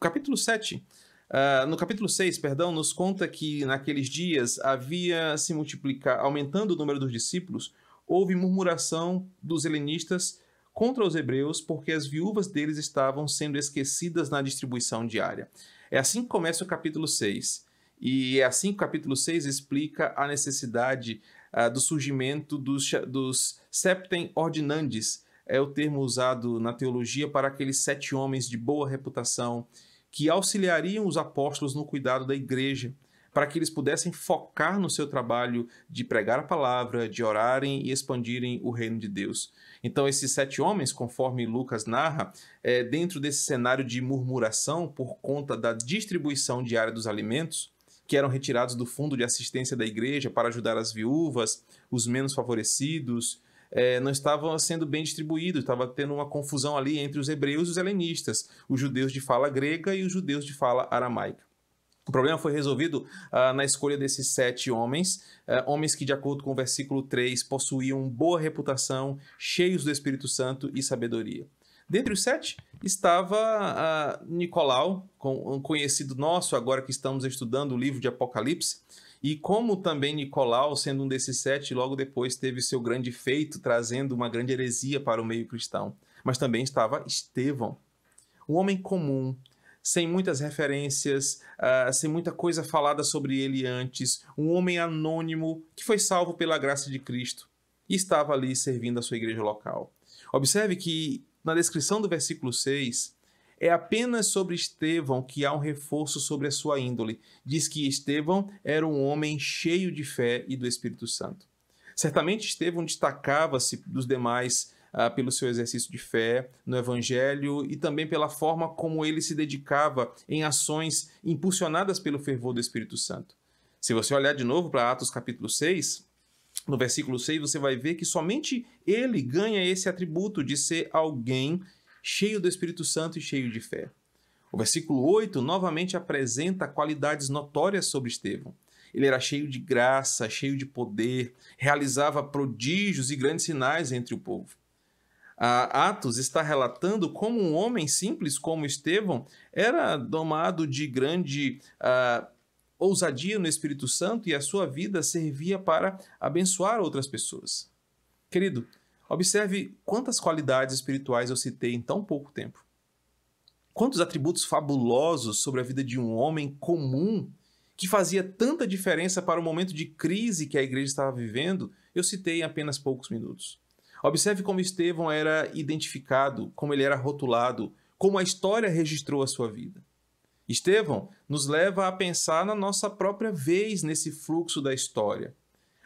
capítulo 0.00 0.34
7. 0.34 0.76
Uh, 0.76 0.82
ah, 1.28 1.66
no 1.66 1.76
capítulo 1.76 2.08
6, 2.08 2.38
perdão, 2.38 2.72
nos 2.72 2.90
conta 2.90 3.28
que 3.28 3.66
naqueles 3.66 4.08
dias 4.08 4.58
havia 4.60 5.36
se 5.36 5.52
multiplicar, 5.52 6.20
aumentando 6.20 6.70
o 6.70 6.76
número 6.78 6.98
dos 6.98 7.12
discípulos, 7.12 7.74
houve 8.06 8.34
murmuração 8.34 9.28
dos 9.42 9.66
helenistas 9.66 10.40
contra 10.72 11.04
os 11.04 11.14
hebreus, 11.14 11.60
porque 11.60 11.92
as 11.92 12.06
viúvas 12.06 12.46
deles 12.46 12.78
estavam 12.78 13.28
sendo 13.28 13.58
esquecidas 13.58 14.30
na 14.30 14.40
distribuição 14.40 15.06
diária. 15.06 15.50
É 15.90 15.98
assim 15.98 16.22
que 16.22 16.28
começa 16.28 16.64
o 16.64 16.66
capítulo 16.66 17.06
6. 17.06 17.65
E 18.00 18.40
é 18.40 18.44
assim 18.44 18.68
que 18.68 18.74
o 18.74 18.78
capítulo 18.78 19.16
6 19.16 19.46
explica 19.46 20.12
a 20.16 20.26
necessidade 20.26 21.20
uh, 21.52 21.70
do 21.70 21.80
surgimento 21.80 22.58
dos, 22.58 22.90
dos 23.06 23.60
septem 23.70 24.30
ordinandes, 24.34 25.24
é 25.46 25.60
o 25.60 25.68
termo 25.68 26.00
usado 26.00 26.58
na 26.58 26.72
teologia 26.72 27.30
para 27.30 27.48
aqueles 27.48 27.78
sete 27.78 28.14
homens 28.14 28.48
de 28.48 28.58
boa 28.58 28.88
reputação 28.88 29.66
que 30.10 30.28
auxiliariam 30.28 31.06
os 31.06 31.16
apóstolos 31.16 31.74
no 31.74 31.84
cuidado 31.84 32.26
da 32.26 32.34
igreja, 32.34 32.92
para 33.32 33.46
que 33.46 33.58
eles 33.58 33.68
pudessem 33.68 34.10
focar 34.10 34.80
no 34.80 34.88
seu 34.88 35.06
trabalho 35.06 35.68
de 35.90 36.02
pregar 36.02 36.38
a 36.38 36.42
palavra, 36.42 37.06
de 37.06 37.22
orarem 37.22 37.86
e 37.86 37.90
expandirem 37.92 38.58
o 38.64 38.70
reino 38.70 38.98
de 38.98 39.08
Deus. 39.08 39.52
Então, 39.84 40.08
esses 40.08 40.32
sete 40.32 40.62
homens, 40.62 40.90
conforme 40.90 41.44
Lucas 41.44 41.84
narra, 41.84 42.32
é, 42.62 42.82
dentro 42.82 43.20
desse 43.20 43.42
cenário 43.42 43.84
de 43.84 44.00
murmuração 44.00 44.88
por 44.88 45.18
conta 45.18 45.54
da 45.54 45.74
distribuição 45.74 46.62
diária 46.62 46.90
dos 46.92 47.06
alimentos, 47.06 47.75
que 48.06 48.16
eram 48.16 48.28
retirados 48.28 48.74
do 48.74 48.86
fundo 48.86 49.16
de 49.16 49.24
assistência 49.24 49.76
da 49.76 49.84
igreja 49.84 50.30
para 50.30 50.48
ajudar 50.48 50.76
as 50.76 50.92
viúvas, 50.92 51.64
os 51.90 52.06
menos 52.06 52.34
favorecidos, 52.34 53.40
é, 53.70 53.98
não 54.00 54.10
estavam 54.10 54.56
sendo 54.58 54.86
bem 54.86 55.02
distribuídos, 55.02 55.62
estava 55.62 55.86
tendo 55.86 56.14
uma 56.14 56.28
confusão 56.28 56.76
ali 56.76 56.98
entre 56.98 57.18
os 57.18 57.28
hebreus 57.28 57.68
e 57.68 57.70
os 57.72 57.76
helenistas, 57.76 58.48
os 58.68 58.80
judeus 58.80 59.12
de 59.12 59.20
fala 59.20 59.48
grega 59.48 59.94
e 59.94 60.02
os 60.04 60.12
judeus 60.12 60.44
de 60.44 60.54
fala 60.54 60.86
aramaica. 60.90 61.44
O 62.08 62.12
problema 62.12 62.38
foi 62.38 62.52
resolvido 62.52 63.04
uh, 63.32 63.52
na 63.52 63.64
escolha 63.64 63.98
desses 63.98 64.28
sete 64.28 64.70
homens, 64.70 65.16
uh, 65.48 65.68
homens 65.68 65.96
que, 65.96 66.04
de 66.04 66.12
acordo 66.12 66.44
com 66.44 66.52
o 66.52 66.54
versículo 66.54 67.02
3, 67.02 67.42
possuíam 67.42 68.08
boa 68.08 68.40
reputação, 68.40 69.18
cheios 69.36 69.82
do 69.82 69.90
Espírito 69.90 70.28
Santo 70.28 70.70
e 70.72 70.82
sabedoria. 70.84 71.48
Dentre 71.88 72.12
os 72.12 72.22
sete 72.22 72.56
estava 72.82 74.20
uh, 74.22 74.26
Nicolau, 74.26 75.08
um 75.22 75.60
conhecido 75.60 76.14
nosso, 76.14 76.56
agora 76.56 76.82
que 76.82 76.90
estamos 76.90 77.24
estudando 77.24 77.72
o 77.72 77.76
livro 77.76 78.00
de 78.00 78.08
Apocalipse, 78.08 78.80
e 79.22 79.36
como 79.36 79.76
também 79.76 80.14
Nicolau, 80.14 80.76
sendo 80.76 81.04
um 81.04 81.08
desses 81.08 81.40
sete, 81.40 81.74
logo 81.74 81.96
depois 81.96 82.36
teve 82.36 82.60
seu 82.60 82.80
grande 82.80 83.10
feito, 83.10 83.58
trazendo 83.58 84.14
uma 84.14 84.28
grande 84.28 84.52
heresia 84.52 85.00
para 85.00 85.20
o 85.20 85.24
meio 85.24 85.46
cristão. 85.46 85.96
Mas 86.22 86.38
também 86.38 86.62
estava 86.62 87.04
Estevão, 87.06 87.78
um 88.48 88.54
homem 88.54 88.76
comum, 88.76 89.36
sem 89.82 90.06
muitas 90.06 90.40
referências, 90.40 91.40
uh, 91.60 91.92
sem 91.92 92.10
muita 92.10 92.32
coisa 92.32 92.64
falada 92.64 93.04
sobre 93.04 93.38
ele 93.40 93.66
antes, 93.66 94.24
um 94.36 94.50
homem 94.50 94.78
anônimo 94.78 95.64
que 95.74 95.84
foi 95.84 95.98
salvo 95.98 96.34
pela 96.34 96.58
graça 96.58 96.90
de 96.90 96.98
Cristo 96.98 97.48
e 97.88 97.94
estava 97.94 98.32
ali 98.32 98.54
servindo 98.56 98.98
a 98.98 99.02
sua 99.02 99.16
igreja 99.16 99.42
local. 99.42 99.92
Observe 100.32 100.74
que 100.74 101.24
na 101.46 101.54
descrição 101.54 102.00
do 102.00 102.08
versículo 102.08 102.52
6, 102.52 103.14
é 103.58 103.70
apenas 103.70 104.26
sobre 104.26 104.56
Estevão 104.56 105.22
que 105.22 105.46
há 105.46 105.52
um 105.52 105.60
reforço 105.60 106.18
sobre 106.18 106.48
a 106.48 106.50
sua 106.50 106.80
índole. 106.80 107.20
Diz 107.44 107.68
que 107.68 107.86
Estevão 107.86 108.50
era 108.64 108.86
um 108.86 109.02
homem 109.04 109.38
cheio 109.38 109.92
de 109.92 110.04
fé 110.04 110.44
e 110.48 110.56
do 110.56 110.66
Espírito 110.66 111.06
Santo. 111.06 111.46
Certamente 111.94 112.48
Estevão 112.48 112.84
destacava-se 112.84 113.82
dos 113.86 114.06
demais 114.06 114.74
ah, 114.92 115.08
pelo 115.08 115.30
seu 115.30 115.48
exercício 115.48 115.90
de 115.90 115.98
fé 115.98 116.50
no 116.66 116.76
Evangelho 116.76 117.64
e 117.64 117.76
também 117.76 118.06
pela 118.06 118.28
forma 118.28 118.68
como 118.68 119.06
ele 119.06 119.22
se 119.22 119.34
dedicava 119.34 120.12
em 120.28 120.42
ações 120.42 121.10
impulsionadas 121.24 122.00
pelo 122.00 122.18
fervor 122.18 122.52
do 122.52 122.60
Espírito 122.60 122.96
Santo. 122.96 123.36
Se 123.80 123.94
você 123.94 124.12
olhar 124.12 124.34
de 124.34 124.42
novo 124.42 124.68
para 124.68 124.90
Atos 124.90 125.10
capítulo 125.10 125.48
6, 125.48 126.05
no 126.66 126.76
versículo 126.76 127.18
6, 127.18 127.40
você 127.40 127.58
vai 127.58 127.76
ver 127.76 127.94
que 127.94 128.04
somente 128.04 128.66
ele 128.86 129.22
ganha 129.22 129.64
esse 129.64 129.88
atributo 129.88 130.42
de 130.42 130.56
ser 130.56 130.90
alguém 130.92 131.60
cheio 132.02 132.40
do 132.40 132.48
Espírito 132.48 132.84
Santo 132.84 133.18
e 133.18 133.22
cheio 133.22 133.50
de 133.50 133.60
fé. 133.60 133.90
O 134.50 134.58
versículo 134.58 135.04
8 135.04 135.40
novamente 135.40 135.96
apresenta 135.96 136.66
qualidades 136.66 137.28
notórias 137.28 137.86
sobre 137.86 138.10
Estevão. 138.10 138.54
Ele 138.94 139.06
era 139.06 139.20
cheio 139.20 139.48
de 139.48 139.58
graça, 139.58 140.28
cheio 140.30 140.56
de 140.56 140.64
poder, 140.64 141.34
realizava 141.58 142.22
prodígios 142.22 143.10
e 143.10 143.16
grandes 143.16 143.44
sinais 143.44 143.92
entre 143.92 144.14
o 144.14 144.18
povo. 144.18 144.56
Atos 145.36 146.16
está 146.16 146.40
relatando 146.40 147.10
como 147.12 147.38
um 147.38 147.54
homem 147.54 147.86
simples 147.86 148.38
como 148.38 148.64
Estevão 148.64 149.26
era 149.52 149.98
domado 149.98 150.66
de 150.66 150.86
grande 150.86 151.60
uh, 151.78 152.26
ousadia 152.78 153.38
no 153.38 153.48
Espírito 153.48 153.88
Santo 153.88 154.28
e 154.28 154.34
a 154.34 154.40
sua 154.40 154.66
vida 154.66 155.02
servia 155.02 155.58
para 155.58 155.98
abençoar 156.20 156.80
outras 156.80 157.06
pessoas. 157.06 157.70
Querido, 158.30 158.66
observe 159.08 159.76
quantas 159.84 160.20
qualidades 160.20 160.74
espirituais 160.74 161.30
eu 161.30 161.36
citei 161.36 161.74
em 161.74 161.80
tão 161.80 162.04
pouco 162.04 162.30
tempo. 162.32 162.64
Quantos 163.72 164.00
atributos 164.00 164.44
fabulosos 164.44 165.42
sobre 165.42 165.60
a 165.60 165.64
vida 165.64 165.84
de 165.84 166.00
um 166.00 166.14
homem 166.14 166.56
comum 166.58 167.30
que 167.76 167.86
fazia 167.86 168.24
tanta 168.24 168.66
diferença 168.66 169.20
para 169.20 169.38
o 169.38 169.42
momento 169.42 169.74
de 169.74 169.84
crise 169.84 170.46
que 170.46 170.56
a 170.56 170.62
igreja 170.62 170.86
estava 170.86 171.14
vivendo, 171.14 171.70
eu 171.94 172.02
citei 172.02 172.40
em 172.40 172.42
apenas 172.42 172.78
poucos 172.78 173.10
minutos. 173.10 173.60
Observe 174.02 174.42
como 174.42 174.60
Estevão 174.60 175.10
era 175.10 175.50
identificado, 175.54 176.52
como 176.54 176.72
ele 176.72 176.82
era 176.82 176.96
rotulado, 176.96 177.72
como 177.98 178.18
a 178.18 178.22
história 178.22 178.68
registrou 178.68 179.22
a 179.22 179.26
sua 179.26 179.50
vida. 179.50 179.82
Estevão 180.48 181.08
nos 181.28 181.46
leva 181.46 181.88
a 181.88 181.92
pensar 181.92 182.44
na 182.46 182.54
nossa 182.54 182.88
própria 182.88 183.32
vez 183.32 183.82
nesse 183.82 184.12
fluxo 184.12 184.60
da 184.60 184.72
história. 184.72 185.34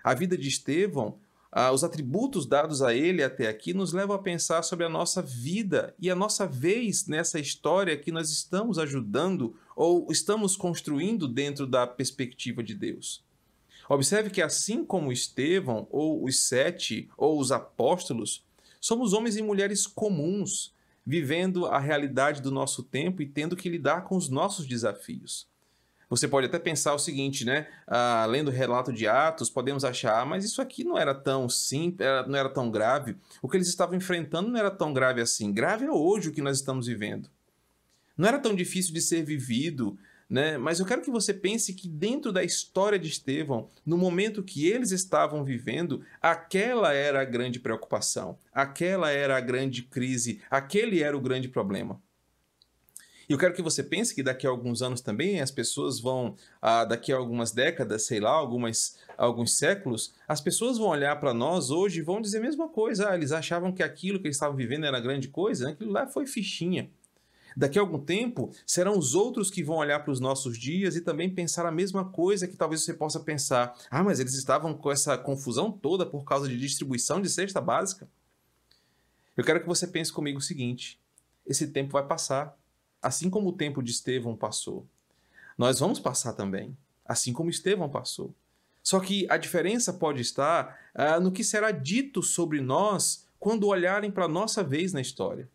A 0.05 0.15
vida 0.15 0.37
de 0.37 0.49
Estevão, 0.49 1.19
ah, 1.53 1.73
os 1.73 1.83
atributos 1.83 2.47
dados 2.47 2.81
a 2.81 2.95
ele 2.95 3.23
até 3.23 3.49
aqui, 3.49 3.75
nos 3.75 3.93
levam 3.93 4.15
a 4.15 4.23
pensar 4.23 4.63
sobre 4.63 4.85
a 4.85 4.89
nossa 4.89 5.21
vida 5.21 5.95
e 5.99 6.11
a 6.11 6.15
nossa 6.15 6.47
vez 6.47 7.07
nessa 7.07 7.41
história 7.41 7.97
que 7.97 8.13
nós 8.13 8.31
estamos 8.31 8.79
ajudando 8.79 9.57
ou 9.75 10.07
estamos 10.11 10.57
construindo 10.57 11.27
dentro 11.27 11.67
da 11.67 11.87
perspectiva 11.87 12.63
de 12.63 12.75
Deus. 12.75 13.25
Observe 13.89 14.31
que, 14.31 14.41
assim 14.41 14.85
como 14.85 15.11
Estevão, 15.11 15.89
ou 15.91 16.25
os 16.25 16.39
sete, 16.39 17.11
ou 17.17 17.41
os 17.41 17.51
apóstolos, 17.51 18.45
somos 18.81 19.13
homens 19.13 19.37
e 19.37 19.43
mulheres 19.43 19.85
comuns, 19.85 20.73
vivendo 21.11 21.67
a 21.67 21.81
realidade 21.81 22.41
do 22.41 22.53
nosso 22.53 22.85
tempo 22.85 23.21
e 23.21 23.27
tendo 23.27 23.57
que 23.57 23.69
lidar 23.69 24.05
com 24.05 24.17
os 24.17 24.29
nossos 24.29 24.65
desafios. 24.65 25.49
Você 26.09 26.29
pode 26.29 26.47
até 26.47 26.59
pensar 26.59 26.95
o 26.95 26.99
seguinte, 27.01 27.45
né? 27.45 27.67
Ah, 27.87 28.25
lendo 28.29 28.49
o 28.49 28.53
relato 28.53 28.93
de 28.93 29.09
Atos, 29.09 29.51
podemos 29.51 29.85
achar, 29.85 30.21
ah, 30.21 30.25
mas 30.25 30.45
isso 30.45 30.63
aqui 30.63 30.85
não 30.85 30.97
era 30.97 31.13
tão 31.13 31.49
simples, 31.49 32.07
não 32.29 32.37
era 32.39 32.49
tão 32.49 32.71
grave. 32.71 33.17
O 33.43 33.49
que 33.49 33.57
eles 33.57 33.69
estavam 33.69 33.97
enfrentando 33.97 34.49
não 34.49 34.59
era 34.59 34.71
tão 34.71 34.93
grave 34.93 35.21
assim. 35.21 35.53
Grave 35.53 35.85
é 35.85 35.91
hoje 35.91 36.29
o 36.29 36.33
que 36.33 36.43
nós 36.43 36.59
estamos 36.59 36.87
vivendo. 36.87 37.29
Não 38.17 38.29
era 38.29 38.39
tão 38.39 38.55
difícil 38.55 38.95
de 38.95 39.01
ser 39.01 39.25
vivido, 39.25 39.99
né? 40.31 40.57
Mas 40.57 40.79
eu 40.79 40.87
quero 40.87 41.03
que 41.03 41.11
você 41.11 41.35
pense 41.35 41.75
que 41.75 41.89
dentro 41.89 42.31
da 42.31 42.45
história 42.45 42.99
de 42.99 43.09
Estevão, 43.09 43.69
no 43.85 43.99
momento 43.99 44.45
que 44.45 44.69
eles 44.69 44.93
estavam 44.93 45.43
vivendo, 45.43 46.05
aquela 46.23 46.93
era 46.93 47.21
a 47.21 47.25
grande 47.25 47.59
preocupação, 47.59 48.39
aquela 48.55 49.11
era 49.11 49.37
a 49.37 49.41
grande 49.41 49.83
crise, 49.83 50.41
aquele 50.49 51.03
era 51.03 51.17
o 51.17 51.21
grande 51.21 51.49
problema. 51.49 52.01
E 53.29 53.33
eu 53.33 53.39
quero 53.39 53.55
que 53.55 53.63
você 53.63 53.83
pense 53.83 54.13
que 54.13 54.25
daqui 54.25 54.45
a 54.47 54.51
alguns 54.51 54.83
anos 54.83 55.01
também 55.01 55.41
as 55.41 55.53
pessoas 55.53 56.01
vão, 56.01 56.35
ah, 56.61 56.85
daqui 56.85 57.13
a 57.13 57.17
algumas 57.17 57.53
décadas, 57.53 58.03
sei 58.03 58.19
lá, 58.19 58.31
algumas, 58.31 58.99
alguns 59.17 59.57
séculos, 59.57 60.15
as 60.27 60.41
pessoas 60.41 60.79
vão 60.79 60.89
olhar 60.89 61.15
para 61.21 61.33
nós 61.33 61.71
hoje 61.71 62.01
e 62.01 62.03
vão 62.03 62.21
dizer 62.21 62.39
a 62.39 62.43
mesma 62.43 62.69
coisa. 62.69 63.09
Ah, 63.09 63.15
eles 63.15 63.31
achavam 63.31 63.73
que 63.73 63.85
aquilo 63.85 64.19
que 64.19 64.27
eles 64.27 64.37
estavam 64.37 64.57
vivendo 64.57 64.85
era 64.85 64.99
grande 64.99 65.29
coisa, 65.29 65.67
né? 65.67 65.73
aquilo 65.73 65.93
lá 65.93 66.09
foi 66.09 66.27
fichinha. 66.27 66.91
Daqui 67.57 67.79
a 67.79 67.83
algum 67.83 67.99
tempo, 67.99 68.51
serão 68.67 68.99
os 68.99 69.15
outros 69.15 69.51
que 69.51 69.63
vão 69.63 69.77
olhar 69.77 70.01
para 70.01 70.13
os 70.13 70.21
nossos 70.21 70.59
dias 70.59 70.97
e 70.97 71.01
também 71.01 71.29
pensar 71.29 71.67
a 71.67 71.73
mesma 71.73 72.05
coisa 72.05 72.47
que 72.47 72.57
talvez 72.57 72.83
você 72.83 72.95
possa 72.95 73.21
pensar. 73.21 73.77
Ah, 73.91 74.03
mas 74.03 74.21
eles 74.21 74.35
estavam 74.35 74.75
com 74.75 74.91
essa 74.91 75.17
confusão 75.19 75.71
toda 75.71 76.07
por 76.07 76.25
causa 76.25 76.49
de 76.49 76.59
distribuição 76.59 77.21
de 77.21 77.29
cesta 77.29 77.61
básica? 77.61 78.09
Eu 79.37 79.45
quero 79.45 79.61
que 79.61 79.67
você 79.67 79.87
pense 79.87 80.13
comigo 80.13 80.39
o 80.39 80.43
seguinte: 80.43 81.01
esse 81.47 81.67
tempo 81.69 81.93
vai 81.93 82.07
passar, 82.07 82.57
assim 83.03 83.31
como 83.31 83.49
o 83.49 83.53
tempo 83.53 83.83
de 83.83 83.91
Estevão 83.91 84.37
passou. 84.37 84.87
Nós 85.57 85.79
vamos 85.79 85.99
passar 85.99 86.33
também, 86.33 86.77
assim 87.05 87.33
como 87.33 87.51
Estevão 87.51 87.89
passou. 87.89 88.35
Só 88.83 88.99
que 88.99 89.27
a 89.29 89.37
diferença 89.37 89.93
pode 89.93 90.23
estar 90.23 90.79
ah, 90.95 91.21
no 91.21 91.33
que 91.33 91.45
será 91.45 91.71
dito 91.71 92.23
sobre 92.23 92.61
nós 92.61 93.27
quando 93.39 93.67
olharem 93.67 94.11
para 94.11 94.25
a 94.25 94.29
nossa 94.29 94.63
vez 94.63 94.93
na 94.93 95.01
história. 95.01 95.49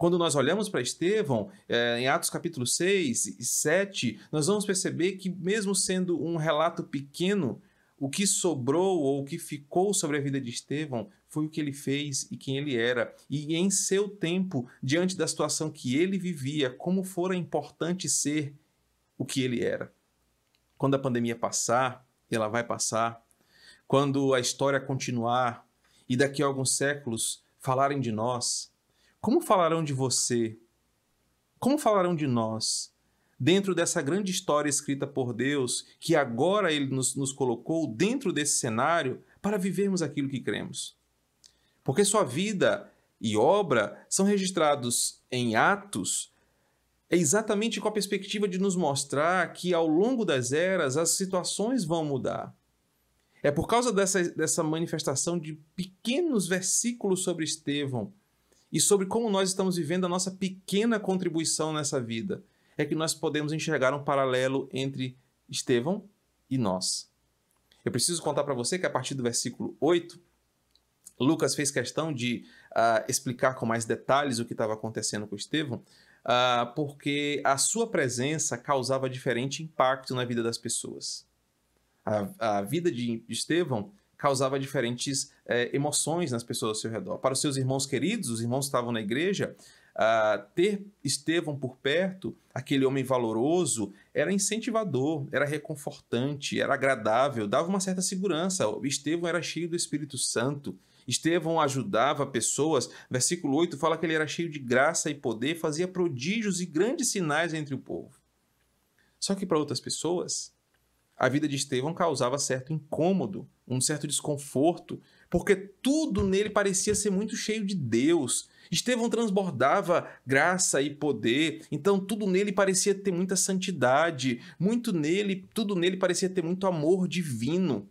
Quando 0.00 0.16
nós 0.16 0.34
olhamos 0.34 0.66
para 0.66 0.80
Estevão, 0.80 1.50
é, 1.68 2.00
em 2.00 2.08
Atos 2.08 2.30
capítulo 2.30 2.66
6 2.66 3.38
e 3.38 3.44
7, 3.44 4.18
nós 4.32 4.46
vamos 4.46 4.64
perceber 4.64 5.18
que, 5.18 5.28
mesmo 5.28 5.74
sendo 5.74 6.24
um 6.24 6.38
relato 6.38 6.82
pequeno, 6.82 7.60
o 7.98 8.08
que 8.08 8.26
sobrou 8.26 8.98
ou 8.98 9.20
o 9.20 9.26
que 9.26 9.38
ficou 9.38 9.92
sobre 9.92 10.16
a 10.16 10.20
vida 10.22 10.40
de 10.40 10.48
Estevão 10.48 11.10
foi 11.28 11.44
o 11.44 11.50
que 11.50 11.60
ele 11.60 11.74
fez 11.74 12.26
e 12.30 12.38
quem 12.38 12.56
ele 12.56 12.78
era. 12.78 13.14
E 13.28 13.54
em 13.54 13.68
seu 13.68 14.08
tempo, 14.08 14.66
diante 14.82 15.14
da 15.18 15.28
situação 15.28 15.70
que 15.70 15.98
ele 15.98 16.16
vivia, 16.16 16.70
como 16.70 17.04
fora 17.04 17.36
importante 17.36 18.08
ser 18.08 18.54
o 19.18 19.26
que 19.26 19.42
ele 19.42 19.62
era. 19.62 19.92
Quando 20.78 20.94
a 20.94 20.98
pandemia 20.98 21.36
passar, 21.36 22.08
e 22.30 22.34
ela 22.34 22.48
vai 22.48 22.64
passar, 22.64 23.22
quando 23.86 24.32
a 24.32 24.40
história 24.40 24.80
continuar 24.80 25.68
e 26.08 26.16
daqui 26.16 26.42
a 26.42 26.46
alguns 26.46 26.74
séculos 26.74 27.44
falarem 27.58 28.00
de 28.00 28.10
nós, 28.10 28.70
como 29.20 29.40
falarão 29.40 29.84
de 29.84 29.92
você? 29.92 30.58
Como 31.58 31.78
falarão 31.78 32.14
de 32.14 32.26
nós? 32.26 32.92
Dentro 33.38 33.74
dessa 33.74 34.02
grande 34.02 34.30
história 34.30 34.68
escrita 34.68 35.06
por 35.06 35.32
Deus, 35.32 35.86
que 35.98 36.14
agora 36.14 36.72
Ele 36.72 36.86
nos, 36.86 37.14
nos 37.16 37.32
colocou 37.32 37.86
dentro 37.86 38.32
desse 38.32 38.58
cenário 38.58 39.22
para 39.40 39.58
vivermos 39.58 40.02
aquilo 40.02 40.28
que 40.28 40.40
cremos. 40.40 40.96
Porque 41.82 42.04
sua 42.04 42.24
vida 42.24 42.92
e 43.20 43.36
obra 43.36 44.06
são 44.08 44.26
registrados 44.26 45.20
em 45.30 45.56
Atos 45.56 46.30
é 47.10 47.16
exatamente 47.16 47.80
com 47.80 47.88
a 47.88 47.92
perspectiva 47.92 48.46
de 48.46 48.56
nos 48.56 48.76
mostrar 48.76 49.52
que 49.52 49.74
ao 49.74 49.88
longo 49.88 50.24
das 50.24 50.52
eras 50.52 50.96
as 50.96 51.10
situações 51.10 51.84
vão 51.84 52.04
mudar. 52.04 52.54
É 53.42 53.50
por 53.50 53.66
causa 53.66 53.92
dessa, 53.92 54.22
dessa 54.30 54.62
manifestação 54.62 55.36
de 55.36 55.54
pequenos 55.74 56.46
versículos 56.46 57.24
sobre 57.24 57.44
Estevão 57.44 58.12
e 58.72 58.80
sobre 58.80 59.06
como 59.06 59.28
nós 59.28 59.48
estamos 59.48 59.76
vivendo 59.76 60.06
a 60.06 60.08
nossa 60.08 60.30
pequena 60.30 61.00
contribuição 61.00 61.72
nessa 61.72 62.00
vida, 62.00 62.42
é 62.76 62.84
que 62.84 62.94
nós 62.94 63.12
podemos 63.14 63.52
enxergar 63.52 63.92
um 63.92 64.02
paralelo 64.02 64.68
entre 64.72 65.16
Estevão 65.48 66.04
e 66.48 66.56
nós. 66.56 67.10
Eu 67.84 67.90
preciso 67.90 68.22
contar 68.22 68.44
para 68.44 68.54
você 68.54 68.78
que 68.78 68.86
a 68.86 68.90
partir 68.90 69.14
do 69.14 69.22
versículo 69.22 69.76
8, 69.80 70.20
Lucas 71.18 71.54
fez 71.54 71.70
questão 71.70 72.12
de 72.12 72.44
uh, 72.72 73.04
explicar 73.08 73.54
com 73.54 73.66
mais 73.66 73.84
detalhes 73.84 74.38
o 74.38 74.44
que 74.44 74.52
estava 74.52 74.74
acontecendo 74.74 75.26
com 75.26 75.36
Estevão, 75.36 75.82
uh, 76.24 76.74
porque 76.74 77.42
a 77.44 77.58
sua 77.58 77.90
presença 77.90 78.56
causava 78.56 79.10
diferente 79.10 79.62
impacto 79.62 80.14
na 80.14 80.24
vida 80.24 80.42
das 80.42 80.56
pessoas. 80.56 81.26
A, 82.04 82.58
a 82.58 82.62
vida 82.62 82.90
de 82.90 83.22
Estevão 83.28 83.92
causava 84.16 84.58
diferentes 84.60 85.32
é, 85.50 85.74
emoções 85.74 86.30
nas 86.30 86.44
pessoas 86.44 86.70
ao 86.70 86.74
seu 86.76 86.90
redor. 86.92 87.18
Para 87.18 87.32
os 87.32 87.40
seus 87.40 87.56
irmãos 87.56 87.84
queridos, 87.84 88.30
os 88.30 88.40
irmãos 88.40 88.66
que 88.66 88.68
estavam 88.68 88.92
na 88.92 89.00
igreja, 89.00 89.56
uh, 89.96 90.46
ter 90.54 90.86
Estevão 91.02 91.58
por 91.58 91.76
perto, 91.78 92.36
aquele 92.54 92.84
homem 92.84 93.02
valoroso, 93.02 93.92
era 94.14 94.32
incentivador, 94.32 95.26
era 95.32 95.44
reconfortante, 95.44 96.60
era 96.60 96.72
agradável, 96.74 97.48
dava 97.48 97.68
uma 97.68 97.80
certa 97.80 98.00
segurança. 98.00 98.64
Estevão 98.84 99.28
era 99.28 99.42
cheio 99.42 99.68
do 99.68 99.74
Espírito 99.74 100.16
Santo. 100.16 100.78
Estevão 101.08 101.60
ajudava 101.60 102.24
pessoas. 102.24 102.88
Versículo 103.10 103.56
8 103.56 103.76
fala 103.76 103.98
que 103.98 104.06
ele 104.06 104.14
era 104.14 104.28
cheio 104.28 104.48
de 104.48 104.60
graça 104.60 105.10
e 105.10 105.14
poder, 105.16 105.56
fazia 105.56 105.88
prodígios 105.88 106.60
e 106.60 106.66
grandes 106.66 107.08
sinais 107.08 107.52
entre 107.52 107.74
o 107.74 107.78
povo. 107.78 108.20
Só 109.18 109.34
que 109.34 109.44
para 109.44 109.58
outras 109.58 109.80
pessoas, 109.80 110.54
a 111.20 111.28
vida 111.28 111.46
de 111.46 111.54
Estevão 111.54 111.92
causava 111.92 112.38
certo 112.38 112.72
incômodo, 112.72 113.46
um 113.68 113.78
certo 113.78 114.06
desconforto, 114.06 114.98
porque 115.30 115.54
tudo 115.54 116.26
nele 116.26 116.50
parecia 116.50 116.94
ser 116.94 117.10
muito 117.10 117.36
cheio 117.36 117.64
de 117.64 117.76
Deus. 117.76 118.48
Estevão 118.70 119.08
transbordava 119.08 120.08
graça 120.26 120.82
e 120.82 120.90
poder, 120.90 121.64
então 121.70 121.98
tudo 121.98 122.26
nele 122.26 122.52
parecia 122.52 122.94
ter 122.94 123.12
muita 123.12 123.36
santidade, 123.36 124.40
muito 124.58 124.92
nele, 124.92 125.48
tudo 125.54 125.74
nele 125.74 125.96
parecia 125.96 126.28
ter 126.28 126.42
muito 126.42 126.66
amor 126.66 127.08
divino. 127.08 127.88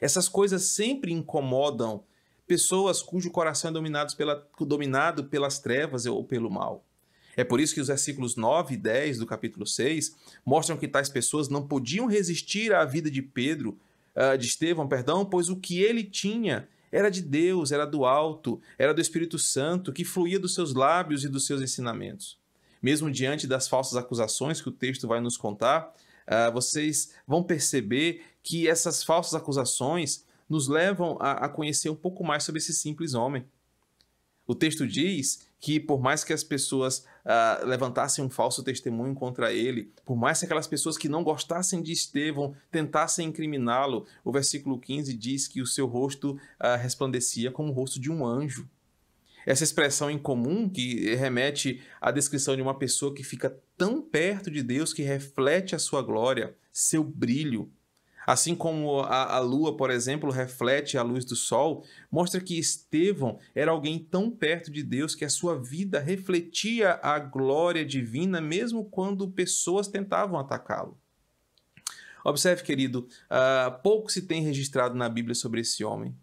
Essas 0.00 0.28
coisas 0.28 0.62
sempre 0.62 1.12
incomodam 1.12 2.04
pessoas 2.46 3.02
cujo 3.02 3.30
coração 3.30 3.70
é 3.70 3.72
dominado, 3.72 4.16
pela, 4.16 4.48
dominado 4.60 5.24
pelas 5.24 5.58
trevas 5.58 6.06
ou 6.06 6.24
pelo 6.24 6.50
mal. 6.50 6.84
É 7.36 7.42
por 7.42 7.60
isso 7.60 7.74
que 7.74 7.80
os 7.80 7.88
versículos 7.88 8.36
9 8.36 8.74
e 8.74 8.76
10 8.76 9.18
do 9.18 9.26
capítulo 9.26 9.66
6 9.66 10.14
mostram 10.44 10.76
que 10.76 10.86
tais 10.86 11.08
pessoas 11.08 11.48
não 11.48 11.66
podiam 11.66 12.06
resistir 12.06 12.72
à 12.72 12.84
vida 12.84 13.10
de 13.10 13.22
Pedro, 13.22 13.78
uh, 14.16 14.36
de 14.38 14.46
Estevão, 14.46 14.88
perdão, 14.88 15.24
pois 15.24 15.48
o 15.48 15.56
que 15.56 15.80
ele 15.80 16.04
tinha 16.04 16.68
era 16.90 17.10
de 17.10 17.22
Deus, 17.22 17.72
era 17.72 17.84
do 17.84 18.04
alto, 18.04 18.60
era 18.78 18.94
do 18.94 19.00
Espírito 19.00 19.38
Santo, 19.38 19.92
que 19.92 20.04
fluía 20.04 20.38
dos 20.38 20.54
seus 20.54 20.74
lábios 20.74 21.24
e 21.24 21.28
dos 21.28 21.46
seus 21.46 21.60
ensinamentos. 21.60 22.38
Mesmo 22.80 23.10
diante 23.10 23.46
das 23.46 23.66
falsas 23.66 23.96
acusações 23.96 24.60
que 24.60 24.68
o 24.68 24.72
texto 24.72 25.08
vai 25.08 25.20
nos 25.20 25.36
contar, 25.36 25.92
uh, 26.28 26.52
vocês 26.52 27.12
vão 27.26 27.42
perceber 27.42 28.22
que 28.42 28.68
essas 28.68 29.02
falsas 29.02 29.34
acusações 29.34 30.24
nos 30.48 30.68
levam 30.68 31.16
a 31.20 31.48
conhecer 31.48 31.88
um 31.88 31.96
pouco 31.96 32.22
mais 32.22 32.44
sobre 32.44 32.58
esse 32.58 32.74
simples 32.74 33.14
homem. 33.14 33.46
O 34.46 34.54
texto 34.54 34.86
diz 34.86 35.48
que, 35.64 35.80
por 35.80 35.98
mais 35.98 36.22
que 36.22 36.34
as 36.34 36.44
pessoas 36.44 37.06
uh, 37.24 37.64
levantassem 37.64 38.22
um 38.22 38.28
falso 38.28 38.62
testemunho 38.62 39.14
contra 39.14 39.50
ele, 39.50 39.90
por 40.04 40.14
mais 40.14 40.38
que 40.38 40.44
aquelas 40.44 40.66
pessoas 40.66 40.98
que 40.98 41.08
não 41.08 41.24
gostassem 41.24 41.80
de 41.80 41.90
Estevão 41.90 42.54
tentassem 42.70 43.28
incriminá-lo, 43.28 44.06
o 44.22 44.30
versículo 44.30 44.78
15 44.78 45.14
diz 45.14 45.48
que 45.48 45.62
o 45.62 45.66
seu 45.66 45.86
rosto 45.86 46.32
uh, 46.32 46.76
resplandecia 46.78 47.50
como 47.50 47.70
o 47.70 47.72
rosto 47.72 47.98
de 47.98 48.12
um 48.12 48.26
anjo. 48.26 48.68
Essa 49.46 49.64
expressão 49.64 50.10
em 50.10 50.18
comum 50.18 50.68
que 50.68 51.14
remete 51.14 51.82
à 51.98 52.10
descrição 52.10 52.54
de 52.54 52.60
uma 52.60 52.78
pessoa 52.78 53.14
que 53.14 53.24
fica 53.24 53.58
tão 53.74 54.02
perto 54.02 54.50
de 54.50 54.62
Deus 54.62 54.92
que 54.92 55.02
reflete 55.02 55.74
a 55.74 55.78
sua 55.78 56.02
glória, 56.02 56.54
seu 56.70 57.02
brilho, 57.02 57.72
Assim 58.26 58.54
como 58.54 59.00
a, 59.00 59.36
a, 59.36 59.38
lua, 59.38 59.76
por 59.76 59.90
exemplo, 59.90 60.30
reflete 60.30 60.96
a 60.96 61.02
luz 61.02 61.24
do 61.24 61.36
sol, 61.36 61.84
mostra 62.10 62.40
que 62.40 62.58
Estevão 62.58 63.38
era 63.54 63.70
alguém 63.70 63.98
tão 63.98 64.30
perto 64.30 64.70
de 64.70 64.82
Deus 64.82 65.14
que 65.14 65.24
a 65.24 65.30
sua 65.30 65.60
vida 65.60 66.00
refletia 66.00 66.98
a 67.02 67.18
glória 67.18 67.84
divina, 67.84 68.40
mesmo 68.40 68.84
quando 68.84 69.30
pessoas 69.30 69.88
tentavam 69.88 70.38
atacá-lo. 70.38 70.98
Observe, 72.24 72.62
querido, 72.62 73.06
uh, 73.26 73.82
pouco 73.82 74.10
se 74.10 74.22
tem 74.22 74.42
registrado 74.42 74.94
na 74.94 75.08
Bíblia 75.08 75.34
sobre 75.34 75.60
esse 75.60 75.84
homem. 75.84 76.16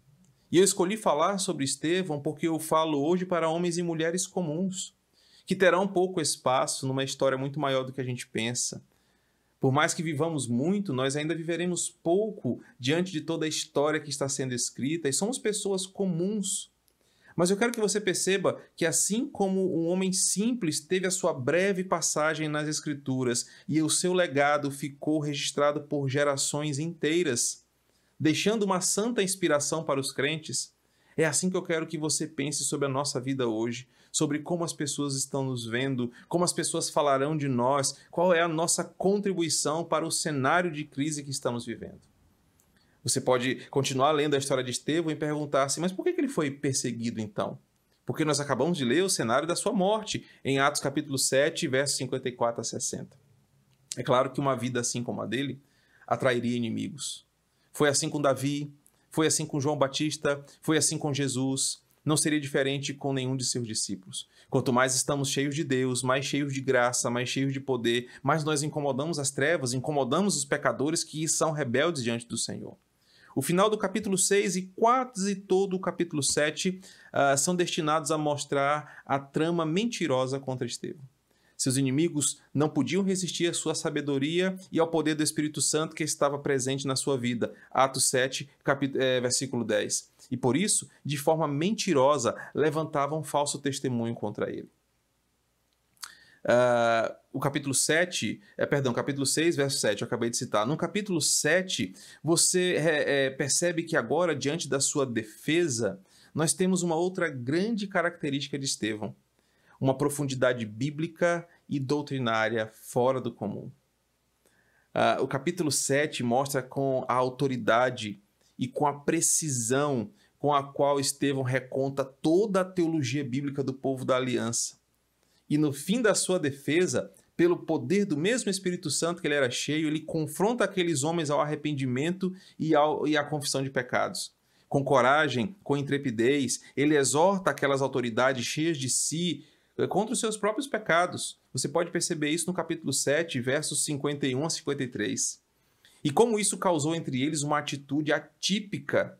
E 0.50 0.58
eu 0.58 0.64
escolhi 0.64 0.96
falar 0.96 1.38
sobre 1.38 1.64
Estevão 1.64 2.20
porque 2.20 2.48
eu 2.48 2.58
falo 2.58 3.00
hoje 3.06 3.24
para 3.24 3.48
homens 3.48 3.78
e 3.78 3.82
mulheres 3.82 4.26
comuns, 4.26 4.94
que 5.46 5.54
terão 5.54 5.86
pouco 5.86 6.20
espaço 6.20 6.86
numa 6.86 7.04
história 7.04 7.38
muito 7.38 7.60
maior 7.60 7.84
do 7.84 7.92
que 7.92 8.00
a 8.00 8.04
gente 8.04 8.26
pensa 8.26 8.82
por 9.62 9.70
mais 9.70 9.94
que 9.94 10.02
vivamos 10.02 10.48
muito, 10.48 10.92
nós 10.92 11.14
ainda 11.14 11.36
viveremos 11.36 11.88
pouco 11.88 12.60
diante 12.80 13.12
de 13.12 13.20
toda 13.20 13.46
a 13.46 13.48
história 13.48 14.00
que 14.00 14.10
está 14.10 14.28
sendo 14.28 14.52
escrita 14.52 15.08
e 15.08 15.12
somos 15.12 15.38
pessoas 15.38 15.86
comuns. 15.86 16.68
Mas 17.36 17.48
eu 17.48 17.56
quero 17.56 17.70
que 17.70 17.78
você 17.78 18.00
perceba 18.00 18.60
que, 18.74 18.84
assim 18.84 19.24
como 19.24 19.80
um 19.80 19.86
homem 19.86 20.12
simples 20.12 20.80
teve 20.80 21.06
a 21.06 21.12
sua 21.12 21.32
breve 21.32 21.84
passagem 21.84 22.48
nas 22.48 22.66
Escrituras 22.66 23.46
e 23.68 23.80
o 23.80 23.88
seu 23.88 24.12
legado 24.12 24.68
ficou 24.68 25.20
registrado 25.20 25.82
por 25.82 26.08
gerações 26.08 26.80
inteiras, 26.80 27.64
deixando 28.18 28.64
uma 28.64 28.80
santa 28.80 29.22
inspiração 29.22 29.84
para 29.84 30.00
os 30.00 30.10
crentes, 30.10 30.74
é 31.16 31.24
assim 31.24 31.48
que 31.48 31.56
eu 31.56 31.62
quero 31.62 31.86
que 31.86 31.96
você 31.96 32.26
pense 32.26 32.64
sobre 32.64 32.86
a 32.86 32.90
nossa 32.90 33.20
vida 33.20 33.46
hoje, 33.46 33.86
sobre 34.12 34.40
como 34.40 34.62
as 34.62 34.74
pessoas 34.74 35.16
estão 35.16 35.42
nos 35.42 35.66
vendo, 35.66 36.12
como 36.28 36.44
as 36.44 36.52
pessoas 36.52 36.90
falarão 36.90 37.34
de 37.36 37.48
nós, 37.48 37.98
qual 38.10 38.34
é 38.34 38.42
a 38.42 38.46
nossa 38.46 38.84
contribuição 38.84 39.82
para 39.82 40.06
o 40.06 40.10
cenário 40.12 40.70
de 40.70 40.84
crise 40.84 41.24
que 41.24 41.30
estamos 41.30 41.64
vivendo. 41.64 42.00
Você 43.02 43.20
pode 43.20 43.66
continuar 43.70 44.12
lendo 44.12 44.34
a 44.34 44.38
história 44.38 44.62
de 44.62 44.70
Estevão 44.70 45.10
e 45.10 45.16
perguntar 45.16 45.64
assim, 45.64 45.80
mas 45.80 45.90
por 45.90 46.04
que 46.04 46.10
ele 46.10 46.28
foi 46.28 46.50
perseguido 46.50 47.20
então? 47.20 47.58
Porque 48.04 48.24
nós 48.24 48.38
acabamos 48.38 48.76
de 48.76 48.84
ler 48.84 49.02
o 49.02 49.08
cenário 49.08 49.48
da 49.48 49.56
sua 49.56 49.72
morte 49.72 50.26
em 50.44 50.58
Atos 50.58 50.80
capítulo 50.80 51.18
7, 51.18 51.66
versos 51.66 51.96
54 51.96 52.60
a 52.60 52.64
60. 52.64 53.16
É 53.96 54.02
claro 54.02 54.30
que 54.30 54.40
uma 54.40 54.56
vida 54.56 54.80
assim 54.80 55.02
como 55.02 55.22
a 55.22 55.26
dele 55.26 55.60
atrairia 56.06 56.56
inimigos. 56.56 57.26
Foi 57.72 57.88
assim 57.88 58.08
com 58.08 58.20
Davi, 58.20 58.72
foi 59.10 59.26
assim 59.26 59.46
com 59.46 59.60
João 59.60 59.76
Batista, 59.76 60.44
foi 60.60 60.76
assim 60.76 60.98
com 60.98 61.12
Jesus. 61.12 61.82
Não 62.04 62.16
seria 62.16 62.40
diferente 62.40 62.92
com 62.92 63.12
nenhum 63.12 63.36
de 63.36 63.44
seus 63.44 63.66
discípulos. 63.66 64.28
Quanto 64.50 64.72
mais 64.72 64.94
estamos 64.94 65.28
cheios 65.28 65.54
de 65.54 65.62
Deus, 65.62 66.02
mais 66.02 66.24
cheios 66.24 66.52
de 66.52 66.60
graça, 66.60 67.08
mais 67.08 67.28
cheios 67.28 67.52
de 67.52 67.60
poder, 67.60 68.08
mais 68.22 68.44
nós 68.44 68.62
incomodamos 68.62 69.18
as 69.18 69.30
trevas, 69.30 69.72
incomodamos 69.72 70.36
os 70.36 70.44
pecadores 70.44 71.04
que 71.04 71.28
são 71.28 71.52
rebeldes 71.52 72.02
diante 72.02 72.26
do 72.26 72.36
Senhor. 72.36 72.76
O 73.34 73.40
final 73.40 73.70
do 73.70 73.78
capítulo 73.78 74.18
6 74.18 74.56
e 74.56 74.62
quase 74.76 75.34
todo 75.36 75.74
o 75.74 75.80
capítulo 75.80 76.22
7 76.22 76.68
uh, 76.68 76.80
ah, 77.12 77.36
são 77.36 77.56
destinados 77.56 78.10
a 78.10 78.18
mostrar 78.18 79.02
a 79.06 79.18
trama 79.18 79.64
mentirosa 79.64 80.38
contra 80.38 80.66
Estevão. 80.66 81.11
Seus 81.62 81.76
inimigos 81.76 82.40
não 82.52 82.68
podiam 82.68 83.04
resistir 83.04 83.48
à 83.48 83.54
sua 83.54 83.72
sabedoria 83.72 84.56
e 84.72 84.80
ao 84.80 84.88
poder 84.88 85.14
do 85.14 85.22
Espírito 85.22 85.60
Santo 85.60 85.94
que 85.94 86.02
estava 86.02 86.36
presente 86.36 86.88
na 86.88 86.96
sua 86.96 87.16
vida. 87.16 87.54
Atos 87.70 88.08
7, 88.08 88.50
capítulo, 88.64 89.00
é, 89.00 89.20
versículo 89.20 89.62
10. 89.62 90.10
E 90.28 90.36
por 90.36 90.56
isso, 90.56 90.90
de 91.04 91.16
forma 91.16 91.46
mentirosa, 91.46 92.34
levantavam 92.52 93.22
falso 93.22 93.60
testemunho 93.60 94.12
contra 94.12 94.50
ele. 94.50 94.68
Uh, 96.44 97.14
o 97.32 97.38
capítulo 97.38 97.72
7, 97.72 98.40
é, 98.58 98.66
perdão, 98.66 98.92
capítulo 98.92 99.24
6, 99.24 99.54
verso 99.54 99.78
7, 99.78 100.02
eu 100.02 100.06
acabei 100.06 100.30
de 100.30 100.38
citar. 100.38 100.66
No 100.66 100.76
capítulo 100.76 101.20
7, 101.20 101.94
você 102.24 102.74
é, 102.74 103.26
é, 103.26 103.30
percebe 103.30 103.84
que 103.84 103.96
agora, 103.96 104.34
diante 104.34 104.68
da 104.68 104.80
sua 104.80 105.06
defesa, 105.06 106.00
nós 106.34 106.52
temos 106.54 106.82
uma 106.82 106.96
outra 106.96 107.28
grande 107.30 107.86
característica 107.86 108.58
de 108.58 108.64
Estevão 108.64 109.14
uma 109.82 109.98
profundidade 109.98 110.64
bíblica 110.64 111.46
e 111.72 111.80
doutrinária 111.80 112.70
fora 112.70 113.18
do 113.18 113.32
comum. 113.32 113.72
Uh, 114.94 115.22
o 115.22 115.26
capítulo 115.26 115.72
7 115.72 116.22
mostra 116.22 116.62
com 116.62 117.02
a 117.08 117.14
autoridade 117.14 118.20
e 118.58 118.68
com 118.68 118.86
a 118.86 119.00
precisão 119.00 120.10
com 120.38 120.52
a 120.52 120.62
qual 120.62 121.00
Estevão 121.00 121.42
reconta 121.42 122.04
toda 122.04 122.60
a 122.60 122.64
teologia 122.64 123.24
bíblica 123.24 123.64
do 123.64 123.72
povo 123.72 124.04
da 124.04 124.16
aliança. 124.16 124.76
E 125.48 125.56
no 125.56 125.72
fim 125.72 126.02
da 126.02 126.14
sua 126.14 126.38
defesa, 126.38 127.10
pelo 127.34 127.56
poder 127.56 128.04
do 128.04 128.18
mesmo 128.18 128.50
Espírito 128.50 128.90
Santo 128.90 129.22
que 129.22 129.28
ele 129.28 129.34
era 129.34 129.50
cheio, 129.50 129.88
ele 129.88 130.00
confronta 130.00 130.64
aqueles 130.64 131.04
homens 131.04 131.30
ao 131.30 131.40
arrependimento 131.40 132.34
e, 132.58 132.74
ao, 132.74 133.06
e 133.06 133.16
à 133.16 133.24
confissão 133.24 133.62
de 133.62 133.70
pecados. 133.70 134.34
Com 134.68 134.84
coragem, 134.84 135.56
com 135.62 135.76
intrepidez, 135.76 136.60
ele 136.76 136.96
exorta 136.96 137.50
aquelas 137.50 137.80
autoridades 137.80 138.44
cheias 138.44 138.76
de 138.76 138.90
si 138.90 139.44
contra 139.88 140.12
os 140.12 140.20
seus 140.20 140.36
próprios 140.36 140.66
pecados. 140.66 141.40
Você 141.52 141.68
pode 141.68 141.90
perceber 141.90 142.30
isso 142.30 142.46
no 142.46 142.54
capítulo 142.54 142.92
7, 142.92 143.40
versos 143.40 143.84
51 143.84 144.44
a 144.44 144.50
53. 144.50 145.42
E 146.04 146.10
como 146.10 146.38
isso 146.38 146.58
causou 146.58 146.94
entre 146.94 147.22
eles 147.22 147.42
uma 147.42 147.58
atitude 147.58 148.12
atípica, 148.12 149.18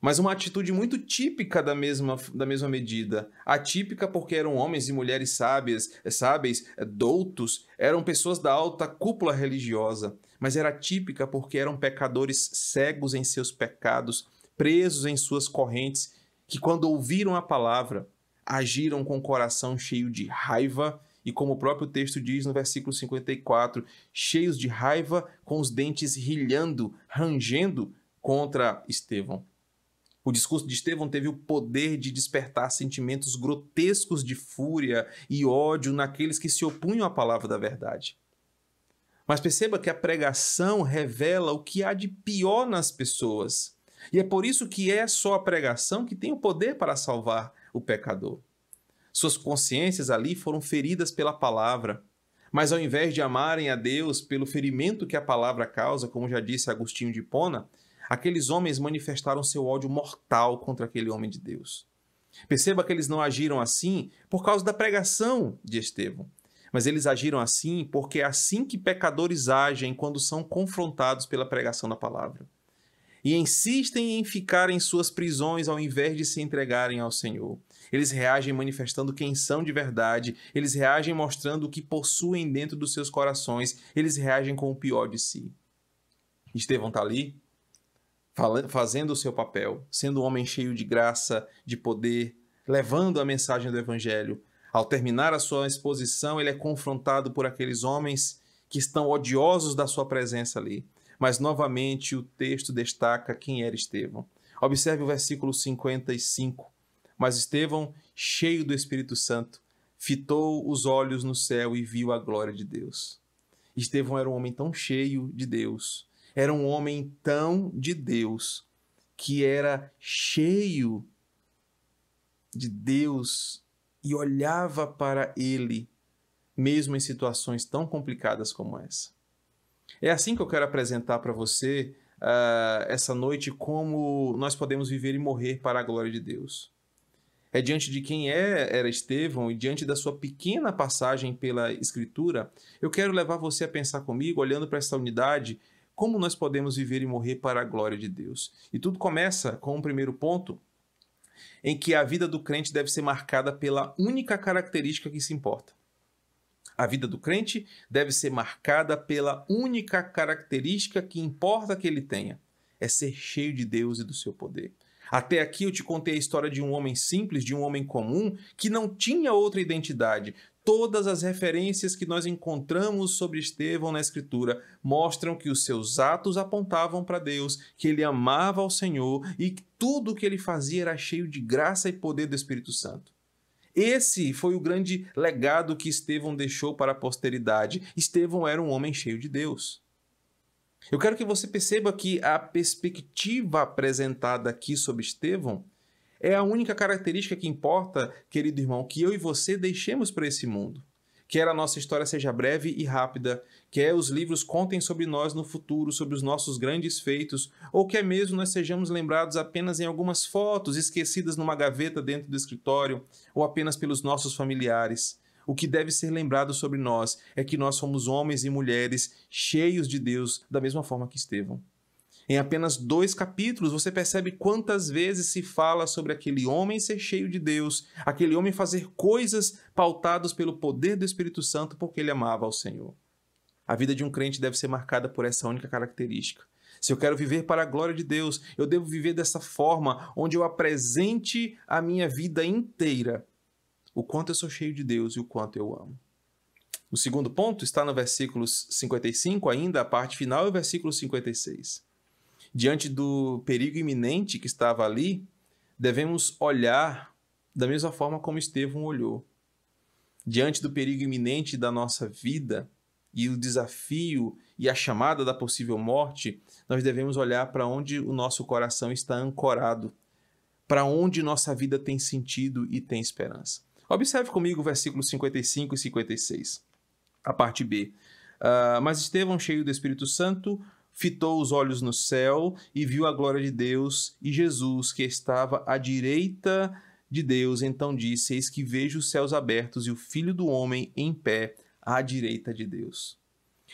mas 0.00 0.18
uma 0.18 0.32
atitude 0.32 0.72
muito 0.72 0.98
típica 0.98 1.62
da 1.62 1.74
mesma, 1.74 2.16
da 2.34 2.44
mesma 2.44 2.68
medida. 2.68 3.30
Atípica 3.44 4.06
porque 4.06 4.36
eram 4.36 4.54
homens 4.54 4.88
e 4.88 4.92
mulheres 4.92 5.30
sábias, 5.30 5.90
sábeis, 6.10 6.66
doutos, 6.86 7.66
eram 7.78 8.02
pessoas 8.02 8.38
da 8.38 8.52
alta 8.52 8.86
cúpula 8.86 9.32
religiosa, 9.32 10.16
mas 10.38 10.56
era 10.56 10.70
típica 10.70 11.26
porque 11.26 11.58
eram 11.58 11.76
pecadores 11.76 12.50
cegos 12.52 13.14
em 13.14 13.24
seus 13.24 13.50
pecados, 13.50 14.28
presos 14.56 15.06
em 15.06 15.16
suas 15.16 15.48
correntes, 15.48 16.14
que 16.46 16.58
quando 16.58 16.90
ouviram 16.90 17.34
a 17.34 17.42
palavra, 17.42 18.08
agiram 18.46 19.04
com 19.04 19.18
o 19.18 19.22
coração 19.22 19.76
cheio 19.76 20.08
de 20.08 20.26
raiva 20.26 21.00
e, 21.24 21.32
como 21.32 21.54
o 21.54 21.58
próprio 21.58 21.88
texto 21.88 22.20
diz 22.20 22.46
no 22.46 22.52
versículo 22.52 22.92
54, 22.92 23.84
cheios 24.12 24.56
de 24.56 24.68
raiva, 24.68 25.28
com 25.44 25.58
os 25.58 25.70
dentes 25.70 26.14
rilhando, 26.14 26.94
rangendo 27.08 27.92
contra 28.22 28.84
Estevão. 28.88 29.44
O 30.24 30.30
discurso 30.30 30.66
de 30.66 30.74
Estevão 30.74 31.08
teve 31.08 31.28
o 31.28 31.36
poder 31.36 31.96
de 31.96 32.10
despertar 32.10 32.70
sentimentos 32.70 33.36
grotescos 33.36 34.24
de 34.24 34.34
fúria 34.34 35.06
e 35.28 35.44
ódio 35.44 35.92
naqueles 35.92 36.38
que 36.38 36.48
se 36.48 36.64
opunham 36.64 37.06
à 37.06 37.10
palavra 37.10 37.48
da 37.48 37.58
verdade. 37.58 38.16
Mas 39.26 39.40
perceba 39.40 39.78
que 39.78 39.90
a 39.90 39.94
pregação 39.94 40.82
revela 40.82 41.52
o 41.52 41.62
que 41.62 41.82
há 41.82 41.92
de 41.92 42.06
pior 42.06 42.66
nas 42.66 42.92
pessoas. 42.92 43.76
E 44.12 44.20
é 44.20 44.24
por 44.24 44.44
isso 44.44 44.68
que 44.68 44.90
é 44.90 45.06
só 45.08 45.34
a 45.34 45.42
pregação 45.42 46.04
que 46.04 46.14
tem 46.14 46.32
o 46.32 46.36
poder 46.36 46.76
para 46.76 46.94
salvar 46.94 47.52
o 47.76 47.80
pecador. 47.80 48.40
Suas 49.12 49.36
consciências 49.36 50.10
ali 50.10 50.34
foram 50.34 50.60
feridas 50.60 51.10
pela 51.10 51.32
palavra. 51.32 52.02
Mas 52.50 52.72
ao 52.72 52.80
invés 52.80 53.12
de 53.12 53.20
amarem 53.20 53.68
a 53.68 53.76
Deus 53.76 54.20
pelo 54.20 54.46
ferimento 54.46 55.06
que 55.06 55.16
a 55.16 55.20
palavra 55.20 55.66
causa, 55.66 56.08
como 56.08 56.28
já 56.28 56.40
disse 56.40 56.70
Agostinho 56.70 57.12
de 57.12 57.20
Hipona, 57.20 57.68
aqueles 58.08 58.50
homens 58.50 58.78
manifestaram 58.78 59.42
seu 59.42 59.66
ódio 59.66 59.90
mortal 59.90 60.58
contra 60.58 60.86
aquele 60.86 61.10
homem 61.10 61.28
de 61.28 61.38
Deus. 61.38 61.86
Perceba 62.48 62.84
que 62.84 62.92
eles 62.92 63.08
não 63.08 63.20
agiram 63.20 63.60
assim 63.60 64.10
por 64.28 64.44
causa 64.44 64.64
da 64.64 64.72
pregação 64.72 65.58
de 65.64 65.78
Estevão, 65.78 66.30
mas 66.72 66.86
eles 66.86 67.06
agiram 67.06 67.40
assim 67.40 67.84
porque 67.84 68.20
é 68.20 68.24
assim 68.24 68.64
que 68.64 68.78
pecadores 68.78 69.48
agem 69.48 69.94
quando 69.94 70.20
são 70.20 70.42
confrontados 70.42 71.26
pela 71.26 71.48
pregação 71.48 71.88
da 71.88 71.96
palavra. 71.96 72.46
E 73.24 73.34
insistem 73.34 74.18
em 74.18 74.24
ficar 74.24 74.70
em 74.70 74.78
suas 74.78 75.10
prisões 75.10 75.68
ao 75.68 75.80
invés 75.80 76.16
de 76.16 76.24
se 76.24 76.40
entregarem 76.40 77.00
ao 77.00 77.10
Senhor. 77.10 77.58
Eles 77.92 78.10
reagem 78.10 78.52
manifestando 78.52 79.12
quem 79.12 79.34
são 79.34 79.62
de 79.62 79.72
verdade, 79.72 80.36
eles 80.54 80.74
reagem 80.74 81.14
mostrando 81.14 81.64
o 81.64 81.70
que 81.70 81.82
possuem 81.82 82.50
dentro 82.50 82.76
dos 82.76 82.92
seus 82.92 83.10
corações, 83.10 83.78
eles 83.94 84.16
reagem 84.16 84.54
com 84.54 84.70
o 84.70 84.76
pior 84.76 85.08
de 85.08 85.18
si. 85.18 85.52
Estevão 86.54 86.88
está 86.88 87.00
ali, 87.00 87.40
fazendo 88.68 89.12
o 89.12 89.16
seu 89.16 89.32
papel, 89.32 89.86
sendo 89.90 90.20
um 90.20 90.24
homem 90.24 90.44
cheio 90.44 90.74
de 90.74 90.84
graça, 90.84 91.46
de 91.64 91.76
poder, 91.76 92.36
levando 92.66 93.20
a 93.20 93.24
mensagem 93.24 93.70
do 93.70 93.78
Evangelho. 93.78 94.42
Ao 94.72 94.84
terminar 94.84 95.32
a 95.32 95.38
sua 95.38 95.66
exposição, 95.66 96.40
ele 96.40 96.50
é 96.50 96.54
confrontado 96.54 97.30
por 97.30 97.46
aqueles 97.46 97.82
homens 97.82 98.40
que 98.68 98.78
estão 98.78 99.08
odiosos 99.08 99.74
da 99.74 99.86
sua 99.86 100.06
presença 100.06 100.58
ali. 100.58 100.84
Mas 101.18 101.38
novamente 101.38 102.14
o 102.14 102.22
texto 102.22 102.72
destaca 102.72 103.34
quem 103.34 103.62
era 103.62 103.74
Estevão. 103.74 104.26
Observe 104.60 105.02
o 105.02 105.06
versículo 105.06 105.52
55. 105.52 106.72
Mas 107.16 107.36
Estevão, 107.36 107.94
cheio 108.14 108.64
do 108.64 108.74
Espírito 108.74 109.16
Santo, 109.16 109.62
fitou 109.96 110.68
os 110.68 110.84
olhos 110.84 111.24
no 111.24 111.34
céu 111.34 111.76
e 111.76 111.82
viu 111.82 112.12
a 112.12 112.18
glória 112.18 112.52
de 112.52 112.64
Deus. 112.64 113.20
Estevão 113.76 114.18
era 114.18 114.28
um 114.28 114.34
homem 114.34 114.52
tão 114.52 114.72
cheio 114.72 115.30
de 115.34 115.46
Deus, 115.46 116.08
era 116.34 116.52
um 116.52 116.66
homem 116.66 117.14
tão 117.22 117.70
de 117.74 117.94
Deus, 117.94 118.66
que 119.16 119.44
era 119.44 119.92
cheio 119.98 121.06
de 122.54 122.68
Deus 122.68 123.64
e 124.04 124.14
olhava 124.14 124.86
para 124.86 125.34
ele, 125.36 125.88
mesmo 126.56 126.96
em 126.96 127.00
situações 127.00 127.64
tão 127.64 127.86
complicadas 127.86 128.52
como 128.52 128.78
essa. 128.78 129.10
É 130.00 130.10
assim 130.10 130.36
que 130.36 130.42
eu 130.42 130.46
quero 130.46 130.64
apresentar 130.64 131.18
para 131.18 131.32
você 131.32 131.96
uh, 132.20 132.84
essa 132.88 133.14
noite 133.14 133.50
como 133.50 134.34
nós 134.38 134.54
podemos 134.54 134.88
viver 134.88 135.14
e 135.14 135.18
morrer 135.18 135.60
para 135.60 135.80
a 135.80 135.82
glória 135.82 136.10
de 136.10 136.20
Deus 136.20 136.75
é 137.56 137.62
diante 137.62 137.90
de 137.90 138.02
quem 138.02 138.30
é, 138.30 138.76
era 138.76 138.86
Estevão 138.86 139.50
e 139.50 139.54
diante 139.54 139.86
da 139.86 139.96
sua 139.96 140.14
pequena 140.14 140.70
passagem 140.70 141.34
pela 141.34 141.72
Escritura, 141.72 142.52
eu 142.82 142.90
quero 142.90 143.14
levar 143.14 143.38
você 143.38 143.64
a 143.64 143.68
pensar 143.68 144.02
comigo, 144.02 144.42
olhando 144.42 144.68
para 144.68 144.76
essa 144.76 144.94
unidade, 144.94 145.58
como 145.94 146.18
nós 146.18 146.34
podemos 146.34 146.76
viver 146.76 147.00
e 147.00 147.06
morrer 147.06 147.36
para 147.36 147.62
a 147.62 147.64
glória 147.64 147.96
de 147.96 148.10
Deus. 148.10 148.52
E 148.70 148.78
tudo 148.78 148.98
começa 148.98 149.52
com 149.52 149.74
um 149.74 149.80
primeiro 149.80 150.12
ponto, 150.12 150.60
em 151.64 151.78
que 151.78 151.94
a 151.94 152.04
vida 152.04 152.28
do 152.28 152.40
crente 152.40 152.74
deve 152.74 152.90
ser 152.90 153.00
marcada 153.00 153.50
pela 153.50 153.94
única 153.98 154.36
característica 154.36 155.08
que 155.08 155.20
se 155.20 155.32
importa. 155.32 155.72
A 156.76 156.86
vida 156.86 157.08
do 157.08 157.16
crente 157.16 157.66
deve 157.88 158.12
ser 158.12 158.30
marcada 158.30 158.98
pela 158.98 159.46
única 159.48 160.02
característica 160.02 161.00
que 161.00 161.20
importa 161.20 161.74
que 161.74 161.86
ele 161.86 162.02
tenha: 162.02 162.38
é 162.78 162.86
ser 162.86 163.12
cheio 163.12 163.54
de 163.54 163.64
Deus 163.64 163.98
e 163.98 164.04
do 164.04 164.12
seu 164.12 164.34
poder. 164.34 164.74
Até 165.10 165.40
aqui 165.40 165.64
eu 165.64 165.72
te 165.72 165.82
contei 165.82 166.14
a 166.14 166.18
história 166.18 166.50
de 166.50 166.62
um 166.62 166.72
homem 166.72 166.94
simples, 166.94 167.44
de 167.44 167.54
um 167.54 167.62
homem 167.62 167.84
comum, 167.84 168.36
que 168.56 168.70
não 168.70 168.88
tinha 168.88 169.32
outra 169.32 169.60
identidade. 169.60 170.34
Todas 170.64 171.06
as 171.06 171.22
referências 171.22 171.94
que 171.94 172.04
nós 172.04 172.26
encontramos 172.26 173.12
sobre 173.12 173.38
Estevão 173.38 173.92
na 173.92 174.00
Escritura 174.00 174.60
mostram 174.82 175.36
que 175.36 175.48
os 175.48 175.64
seus 175.64 176.00
atos 176.00 176.36
apontavam 176.36 177.04
para 177.04 177.20
Deus, 177.20 177.60
que 177.76 177.86
ele 177.86 178.02
amava 178.02 178.60
ao 178.60 178.68
Senhor 178.68 179.24
e 179.38 179.50
que 179.50 179.62
tudo 179.78 180.10
o 180.10 180.14
que 180.14 180.26
ele 180.26 180.38
fazia 180.38 180.82
era 180.82 180.96
cheio 180.96 181.28
de 181.28 181.40
graça 181.40 181.88
e 181.88 181.92
poder 181.92 182.26
do 182.26 182.34
Espírito 182.34 182.72
Santo. 182.72 183.12
Esse 183.76 184.32
foi 184.32 184.56
o 184.56 184.60
grande 184.60 185.06
legado 185.14 185.76
que 185.76 185.88
Estevão 185.88 186.34
deixou 186.34 186.74
para 186.74 186.92
a 186.92 186.96
posteridade. 186.96 187.82
Estevão 187.96 188.48
era 188.48 188.60
um 188.60 188.70
homem 188.70 188.92
cheio 188.92 189.20
de 189.20 189.28
Deus. 189.28 189.85
Eu 190.90 191.00
quero 191.00 191.16
que 191.16 191.24
você 191.24 191.48
perceba 191.48 191.92
que 191.92 192.22
a 192.22 192.38
perspectiva 192.38 193.62
apresentada 193.62 194.48
aqui 194.48 194.76
sobre 194.76 195.04
Estevão 195.04 195.64
é 196.20 196.34
a 196.34 196.44
única 196.44 196.74
característica 196.76 197.34
que 197.34 197.48
importa, 197.48 198.14
querido 198.30 198.60
irmão, 198.60 198.86
que 198.86 199.02
eu 199.02 199.12
e 199.12 199.18
você 199.18 199.56
deixemos 199.56 200.12
para 200.12 200.26
esse 200.28 200.46
mundo. 200.46 200.80
Quer 201.28 201.48
a 201.48 201.54
nossa 201.54 201.80
história 201.80 202.06
seja 202.06 202.32
breve 202.32 202.72
e 202.78 202.84
rápida, 202.84 203.42
quer 203.68 203.92
os 203.92 204.10
livros 204.10 204.44
contem 204.44 204.80
sobre 204.80 205.06
nós 205.06 205.34
no 205.34 205.44
futuro, 205.44 205.90
sobre 205.90 206.14
os 206.14 206.22
nossos 206.22 206.56
grandes 206.56 207.00
feitos, 207.00 207.50
ou 207.72 207.84
quer 207.84 208.04
mesmo 208.04 208.36
nós 208.36 208.50
sejamos 208.50 208.88
lembrados 208.88 209.36
apenas 209.36 209.80
em 209.80 209.86
algumas 209.86 210.24
fotos 210.24 210.76
esquecidas 210.76 211.36
numa 211.36 211.56
gaveta 211.56 212.00
dentro 212.00 212.30
do 212.30 212.36
escritório, 212.36 213.04
ou 213.34 213.42
apenas 213.42 213.76
pelos 213.76 214.04
nossos 214.04 214.34
familiares. 214.34 215.18
O 215.46 215.54
que 215.54 215.68
deve 215.68 215.92
ser 215.92 216.10
lembrado 216.10 216.52
sobre 216.52 216.76
nós 216.76 217.18
é 217.36 217.44
que 217.44 217.56
nós 217.56 217.76
somos 217.76 218.08
homens 218.08 218.44
e 218.44 218.50
mulheres 218.50 219.14
cheios 219.30 219.86
de 219.86 220.00
Deus, 220.00 220.44
da 220.50 220.60
mesma 220.60 220.82
forma 220.82 221.06
que 221.06 221.16
Estevão. 221.16 221.62
Em 222.28 222.38
apenas 222.38 222.76
dois 222.76 223.14
capítulos, 223.14 223.72
você 223.72 223.92
percebe 223.92 224.32
quantas 224.32 224.88
vezes 224.88 225.28
se 225.28 225.44
fala 225.44 225.86
sobre 225.86 226.12
aquele 226.12 226.44
homem 226.44 226.80
ser 226.80 226.98
cheio 226.98 227.30
de 227.30 227.38
Deus, 227.38 227.86
aquele 228.04 228.34
homem 228.34 228.52
fazer 228.52 228.88
coisas 228.96 229.60
pautadas 229.72 230.32
pelo 230.32 230.56
poder 230.56 230.96
do 230.96 231.04
Espírito 231.04 231.40
Santo 231.40 231.76
porque 231.76 232.00
ele 232.00 232.10
amava 232.10 232.44
ao 232.44 232.50
Senhor. 232.50 232.92
A 233.64 233.76
vida 233.76 233.94
de 233.94 234.02
um 234.02 234.10
crente 234.10 234.40
deve 234.40 234.58
ser 234.58 234.66
marcada 234.66 235.08
por 235.08 235.24
essa 235.24 235.46
única 235.46 235.68
característica. 235.68 236.44
Se 236.80 236.92
eu 236.92 236.96
quero 236.96 237.16
viver 237.16 237.44
para 237.44 237.62
a 237.62 237.66
glória 237.66 237.94
de 237.94 238.02
Deus, 238.02 238.42
eu 238.58 238.66
devo 238.66 238.84
viver 238.84 239.12
dessa 239.12 239.40
forma, 239.40 240.12
onde 240.16 240.36
eu 240.36 240.42
apresente 240.42 241.56
a 241.66 241.80
minha 241.80 242.08
vida 242.08 242.44
inteira 242.44 243.24
o 243.96 244.04
quanto 244.04 244.28
eu 244.28 244.34
sou 244.34 244.50
cheio 244.50 244.74
de 244.74 244.84
Deus 244.84 245.14
e 245.14 245.20
o 245.20 245.24
quanto 245.24 245.58
eu 245.58 245.74
amo. 245.74 245.98
O 246.92 246.98
segundo 246.98 247.30
ponto 247.30 247.64
está 247.64 247.82
no 247.82 247.94
versículo 247.94 248.46
55, 248.46 249.48
ainda 249.48 249.80
a 249.80 249.84
parte 249.86 250.18
final, 250.18 250.44
e 250.44 250.50
o 250.50 250.52
versículo 250.52 250.92
56. 250.92 251.82
Diante 252.54 252.90
do 252.90 253.42
perigo 253.46 253.78
iminente 253.78 254.38
que 254.38 254.46
estava 254.46 254.84
ali, 254.84 255.26
devemos 255.78 256.36
olhar 256.38 257.16
da 257.54 257.66
mesma 257.66 257.90
forma 257.90 258.20
como 258.20 258.38
Estevão 258.38 258.84
olhou. 258.84 259.26
Diante 260.26 260.60
do 260.60 260.70
perigo 260.70 261.02
iminente 261.02 261.56
da 261.56 261.72
nossa 261.72 262.06
vida 262.06 262.70
e 263.14 263.30
o 263.30 263.36
desafio 263.36 264.36
e 264.58 264.68
a 264.68 264.74
chamada 264.74 265.24
da 265.24 265.32
possível 265.32 265.78
morte, 265.78 266.42
nós 266.68 266.82
devemos 266.82 267.16
olhar 267.16 267.50
para 267.50 267.66
onde 267.66 267.98
o 267.98 268.12
nosso 268.12 268.44
coração 268.44 268.92
está 268.92 269.14
ancorado, 269.14 269.90
para 270.68 270.84
onde 270.84 271.22
nossa 271.22 271.54
vida 271.54 271.78
tem 271.78 271.98
sentido 271.98 272.66
e 272.70 272.78
tem 272.78 273.00
esperança. 273.00 273.64
Observe 273.88 274.30
comigo 274.30 274.60
o 274.60 274.64
versículo 274.64 275.02
55 275.02 275.74
e 275.74 275.78
56, 275.78 276.64
a 277.24 277.32
parte 277.32 277.62
B. 277.62 277.92
Uh, 278.40 278.80
mas 278.82 279.00
Estevão, 279.00 279.38
cheio 279.38 279.64
do 279.64 279.70
Espírito 279.70 280.06
Santo, 280.06 280.60
fitou 280.92 281.40
os 281.40 281.52
olhos 281.52 281.80
no 281.82 281.92
céu 281.92 282.56
e 282.74 282.84
viu 282.84 283.06
a 283.06 283.12
glória 283.12 283.40
de 283.40 283.50
Deus 283.50 284.16
e 284.20 284.32
Jesus, 284.32 284.92
que 284.92 285.02
estava 285.02 285.62
à 285.66 285.78
direita 285.78 286.74
de 287.10 287.22
Deus. 287.22 287.62
Então 287.62 287.94
disse: 287.94 288.34
Eis 288.34 288.50
que 288.50 288.62
vejo 288.62 288.98
os 288.98 289.10
céus 289.10 289.32
abertos 289.32 289.86
e 289.86 289.90
o 289.90 289.96
filho 289.96 290.34
do 290.34 290.46
homem 290.46 290.92
em 290.96 291.14
pé 291.14 291.56
à 291.80 292.02
direita 292.02 292.52
de 292.52 292.66
Deus. 292.66 293.18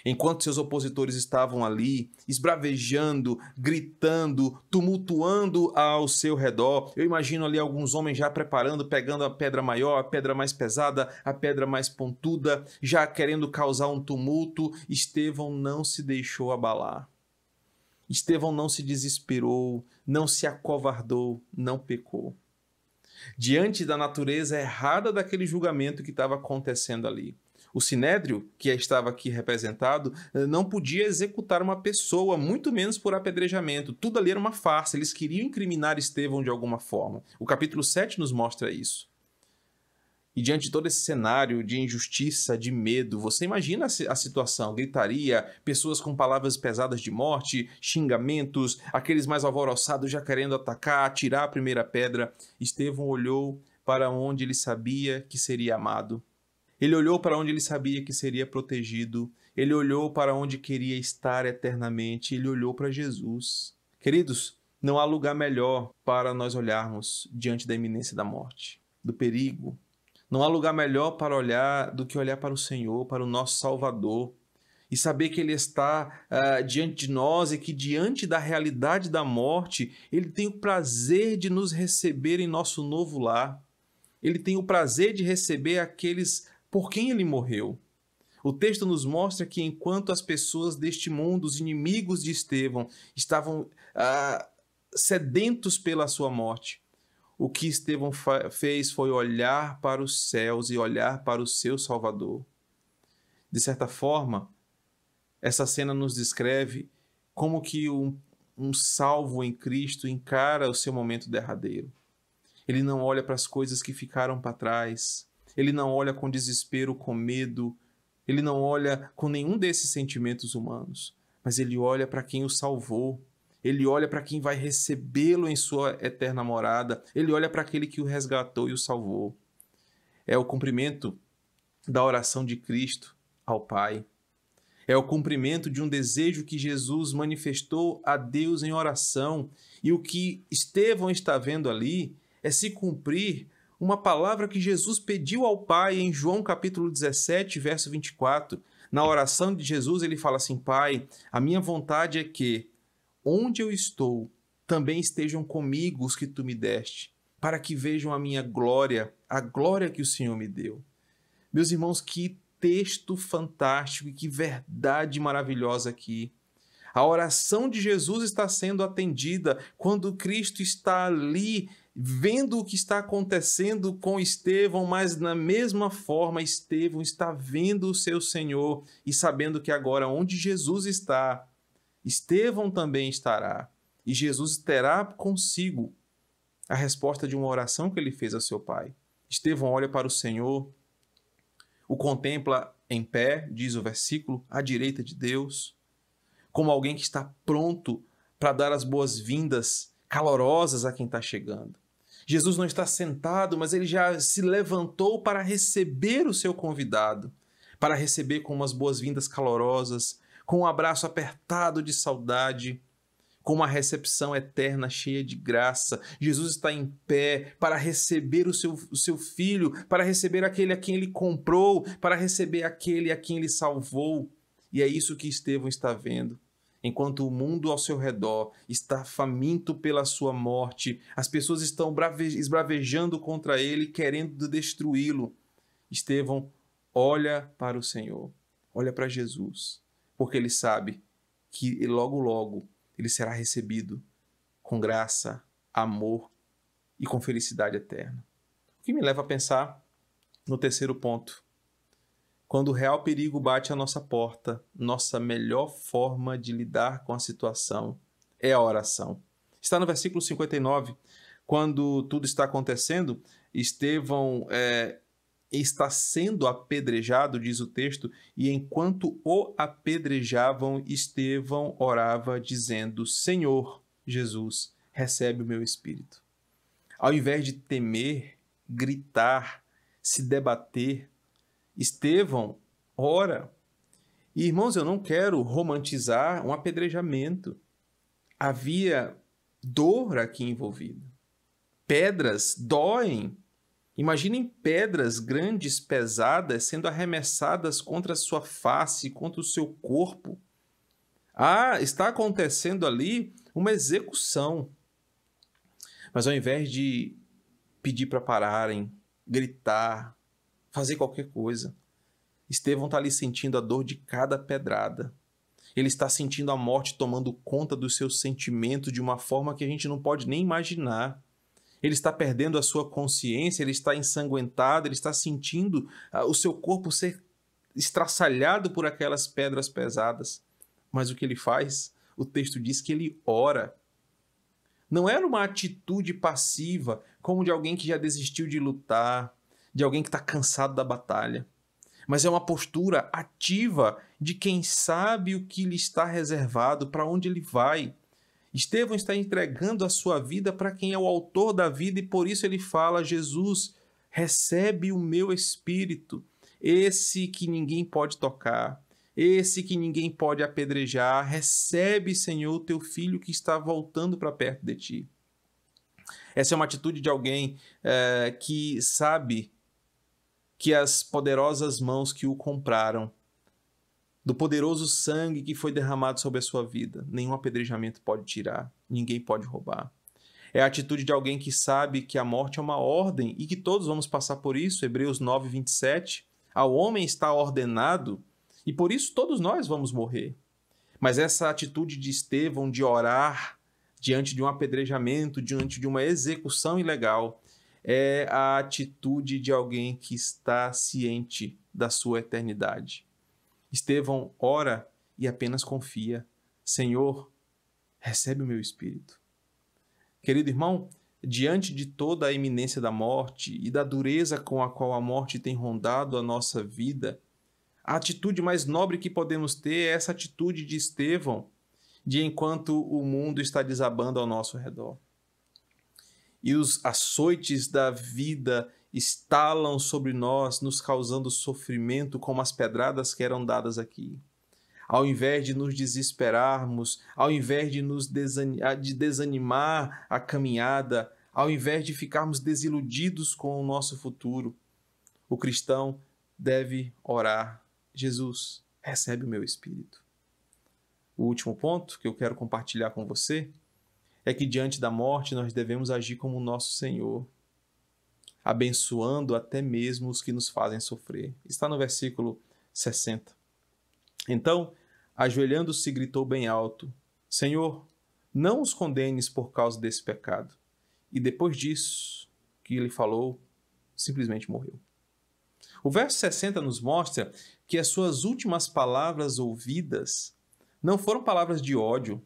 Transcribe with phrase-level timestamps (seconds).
[0.04, 7.94] Enquanto seus opositores estavam ali, esbravejando, gritando, tumultuando ao seu redor, eu imagino ali alguns
[7.94, 12.64] homens já preparando, pegando a pedra maior, a pedra mais pesada, a pedra mais pontuda,
[12.80, 14.72] já querendo causar um tumulto.
[14.88, 17.08] Estevão não se deixou abalar.
[18.08, 22.36] Estevão não se desesperou, não se acovardou, não pecou.
[23.36, 27.36] diante da natureza errada daquele julgamento que estava acontecendo ali.
[27.72, 33.14] O sinédrio, que estava aqui representado, eh, não podia executar uma pessoa, muito menos por
[33.14, 33.92] apedrejamento.
[33.92, 37.22] Tudo ali era uma farsa, eles queriam incriminar Estevão de alguma forma.
[37.38, 39.10] O capítulo 7 nos mostra isso.
[40.34, 45.46] E diante de todo esse cenário de injustiça, de medo, você imagina a situação: gritaria,
[45.64, 51.48] pessoas com palavras pesadas de morte, xingamentos, aqueles mais alvoroçados já querendo atacar, atirar a
[51.48, 52.32] primeira pedra.
[52.58, 56.22] Estevão olhou para onde ele sabia que seria amado.
[56.82, 59.30] Ele olhou para onde ele sabia que seria protegido.
[59.56, 62.34] Ele olhou para onde queria estar eternamente.
[62.34, 63.72] Ele olhou para Jesus.
[64.00, 69.78] Queridos, não há lugar melhor para nós olharmos diante da iminência da morte, do perigo,
[70.28, 73.60] não há lugar melhor para olhar do que olhar para o Senhor, para o nosso
[73.60, 74.32] Salvador,
[74.90, 79.22] e saber que Ele está uh, diante de nós e que, diante da realidade da
[79.22, 83.62] morte, Ele tem o prazer de nos receber em nosso novo lar.
[84.20, 87.78] Ele tem o prazer de receber aqueles por quem Ele morreu.
[88.42, 93.60] O texto nos mostra que, enquanto as pessoas deste mundo, os inimigos de Estevão, estavam
[93.60, 94.44] uh,
[94.96, 96.82] sedentos pela sua morte,
[97.38, 98.10] o que Estevão
[98.50, 102.44] fez foi olhar para os céus e olhar para o seu Salvador.
[103.50, 104.48] De certa forma,
[105.42, 106.88] essa cena nos descreve
[107.34, 108.16] como que um,
[108.56, 111.92] um salvo em Cristo encara o seu momento derradeiro.
[112.66, 115.26] Ele não olha para as coisas que ficaram para trás,
[115.56, 117.76] ele não olha com desespero, com medo,
[118.26, 123.20] ele não olha com nenhum desses sentimentos humanos, mas ele olha para quem o salvou,
[123.62, 128.00] ele olha para quem vai recebê-lo em sua eterna morada, ele olha para aquele que
[128.00, 129.36] o resgatou e o salvou.
[130.26, 131.18] É o cumprimento
[131.86, 134.04] da oração de Cristo ao Pai.
[134.86, 139.50] É o cumprimento de um desejo que Jesus manifestou a Deus em oração.
[139.82, 143.48] E o que Estevão está vendo ali é se cumprir
[143.82, 148.62] uma palavra que Jesus pediu ao Pai em João capítulo 17, verso 24.
[148.92, 152.70] Na oração de Jesus, ele fala assim: Pai, a minha vontade é que
[153.24, 154.30] onde eu estou,
[154.68, 159.40] também estejam comigo os que tu me deste, para que vejam a minha glória, a
[159.40, 160.80] glória que o Senhor me deu.
[161.52, 166.30] Meus irmãos, que texto fantástico e que verdade maravilhosa aqui.
[166.94, 172.98] A oração de Jesus está sendo atendida quando Cristo está ali vendo o que está
[172.98, 179.60] acontecendo com Estevão, mas na mesma forma Estevão está vendo o seu Senhor e sabendo
[179.60, 181.46] que agora onde Jesus está,
[182.04, 183.70] Estevão também estará,
[184.04, 185.94] e Jesus terá consigo
[186.68, 188.94] a resposta de uma oração que ele fez a seu pai.
[189.28, 190.72] Estevão olha para o Senhor,
[191.86, 195.76] o contempla em pé, diz o versículo, à direita de Deus,
[196.50, 198.02] como alguém que está pronto
[198.38, 201.81] para dar as boas-vindas calorosas a quem está chegando.
[202.26, 207.32] Jesus não está sentado, mas ele já se levantou para receber o seu convidado,
[207.78, 212.80] para receber com umas boas-vindas calorosas, com um abraço apertado de saudade,
[213.42, 216.00] com uma recepção eterna cheia de graça.
[216.20, 220.76] Jesus está em pé para receber o seu, o seu filho, para receber aquele a
[220.76, 224.30] quem ele comprou, para receber aquele a quem ele salvou.
[224.72, 226.38] E é isso que Estevão está vendo.
[226.82, 233.20] Enquanto o mundo ao seu redor está faminto pela sua morte, as pessoas estão esbravejando
[233.20, 235.34] contra ele, querendo destruí-lo.
[235.90, 236.50] Estevão
[236.92, 238.32] olha para o Senhor,
[238.74, 239.82] olha para Jesus
[240.24, 241.02] porque ele sabe
[241.50, 244.00] que logo, logo ele será recebido
[244.62, 245.42] com graça,
[245.74, 246.30] amor
[246.98, 248.24] e com felicidade eterna.
[248.78, 249.84] O que me leva a pensar
[250.46, 251.42] no terceiro ponto.
[252.52, 257.18] Quando o real perigo bate à nossa porta, nossa melhor forma de lidar com a
[257.18, 257.98] situação
[258.38, 259.22] é a oração.
[259.58, 260.94] Está no versículo 59,
[261.46, 263.22] quando tudo está acontecendo,
[263.54, 264.98] Estevão é,
[265.50, 274.74] está sendo apedrejado, diz o texto, e enquanto o apedrejavam, Estevão orava, dizendo: Senhor Jesus,
[274.90, 276.22] recebe o meu espírito.
[276.98, 278.36] Ao invés de temer,
[278.68, 279.64] gritar,
[280.02, 281.10] se debater,
[281.76, 282.58] Estevão
[282.96, 283.52] ora.
[284.34, 287.58] E, irmãos, eu não quero romantizar um apedrejamento.
[288.38, 289.16] Havia
[289.62, 291.00] dor aqui envolvida.
[291.86, 293.36] Pedras doem
[293.96, 300.40] Imaginem pedras grandes, pesadas, sendo arremessadas contra a sua face, contra o seu corpo.
[301.34, 304.70] Ah, está acontecendo ali uma execução.
[306.12, 307.16] Mas ao invés de
[307.82, 308.90] pedir para pararem,
[309.26, 310.16] gritar,
[310.72, 311.74] fazer qualquer coisa,
[312.48, 315.14] Estevão está ali sentindo a dor de cada pedrada.
[315.74, 319.66] Ele está sentindo a morte tomando conta dos seus sentimentos de uma forma que a
[319.66, 321.22] gente não pode nem imaginar.
[321.82, 326.54] ele está perdendo a sua consciência, ele está ensanguentado, ele está sentindo uh, o seu
[326.54, 327.24] corpo ser
[327.74, 330.44] estraçalhado por aquelas pedras pesadas.
[330.92, 331.92] Mas o que ele faz?
[332.16, 333.74] O texto diz que ele ora.
[334.88, 339.34] Não era uma atitude passiva, como de alguém que já desistiu de lutar,
[339.74, 341.46] de alguém que está cansado da batalha,
[342.06, 347.28] mas é uma postura ativa de quem sabe o que lhe está reservado, para onde
[347.28, 347.94] ele vai.
[348.52, 352.28] Estevão está entregando a sua vida para quem é o autor da vida e por
[352.28, 353.74] isso ele fala: Jesus,
[354.10, 356.22] recebe o meu espírito,
[356.60, 358.82] esse que ninguém pode tocar,
[359.16, 364.64] esse que ninguém pode apedrejar, recebe, Senhor, o teu filho que está voltando para perto
[364.64, 365.08] de ti.
[366.34, 369.50] Essa é uma atitude de alguém é, que sabe
[370.62, 373.10] que as poderosas mãos que o compraram,
[374.24, 379.18] do poderoso sangue que foi derramado sobre a sua vida, nenhum apedrejamento pode tirar, ninguém
[379.18, 379.92] pode roubar.
[380.54, 383.56] É a atitude de alguém que sabe que a morte é uma ordem e que
[383.56, 386.24] todos vamos passar por isso, Hebreus 9, 27.
[386.54, 388.22] Ao homem está ordenado
[388.64, 390.36] e por isso todos nós vamos morrer.
[391.00, 393.58] Mas essa atitude de Estevão de orar
[393.98, 397.41] diante de um apedrejamento, diante de uma execução ilegal,
[397.84, 403.06] é a atitude de alguém que está ciente da sua eternidade.
[403.72, 406.26] Estevão ora e apenas confia:
[406.64, 407.30] Senhor,
[407.98, 409.20] recebe o meu espírito.
[410.22, 410.88] Querido irmão,
[411.22, 415.38] diante de toda a iminência da morte e da dureza com a qual a morte
[415.38, 417.20] tem rondado a nossa vida,
[417.84, 421.48] a atitude mais nobre que podemos ter é essa atitude de Estevão,
[422.06, 424.96] de enquanto o mundo está desabando ao nosso redor.
[426.42, 433.22] E os açoites da vida estalam sobre nós, nos causando sofrimento como as pedradas que
[433.22, 434.18] eram dadas aqui.
[434.88, 441.86] Ao invés de nos desesperarmos, ao invés de nos de desanimar a caminhada, ao invés
[441.86, 444.54] de ficarmos desiludidos com o nosso futuro,
[445.28, 445.98] o cristão
[446.38, 450.02] deve orar: Jesus, recebe o meu espírito.
[451.16, 453.48] O último ponto que eu quero compartilhar com você
[454.24, 457.26] é que diante da morte nós devemos agir como nosso Senhor,
[458.44, 461.34] abençoando até mesmo os que nos fazem sofrer.
[461.44, 462.40] Está no versículo
[462.72, 463.34] 60.
[464.28, 464.72] Então,
[465.16, 466.92] ajoelhando-se, gritou bem alto:
[467.28, 467.86] Senhor,
[468.32, 470.54] não os condenes por causa desse pecado.
[471.12, 472.28] E depois disso,
[472.64, 473.40] que ele falou,
[473.94, 474.78] simplesmente morreu.
[475.84, 477.32] O verso 60 nos mostra
[477.66, 480.34] que as suas últimas palavras ouvidas
[480.82, 482.22] não foram palavras de ódio,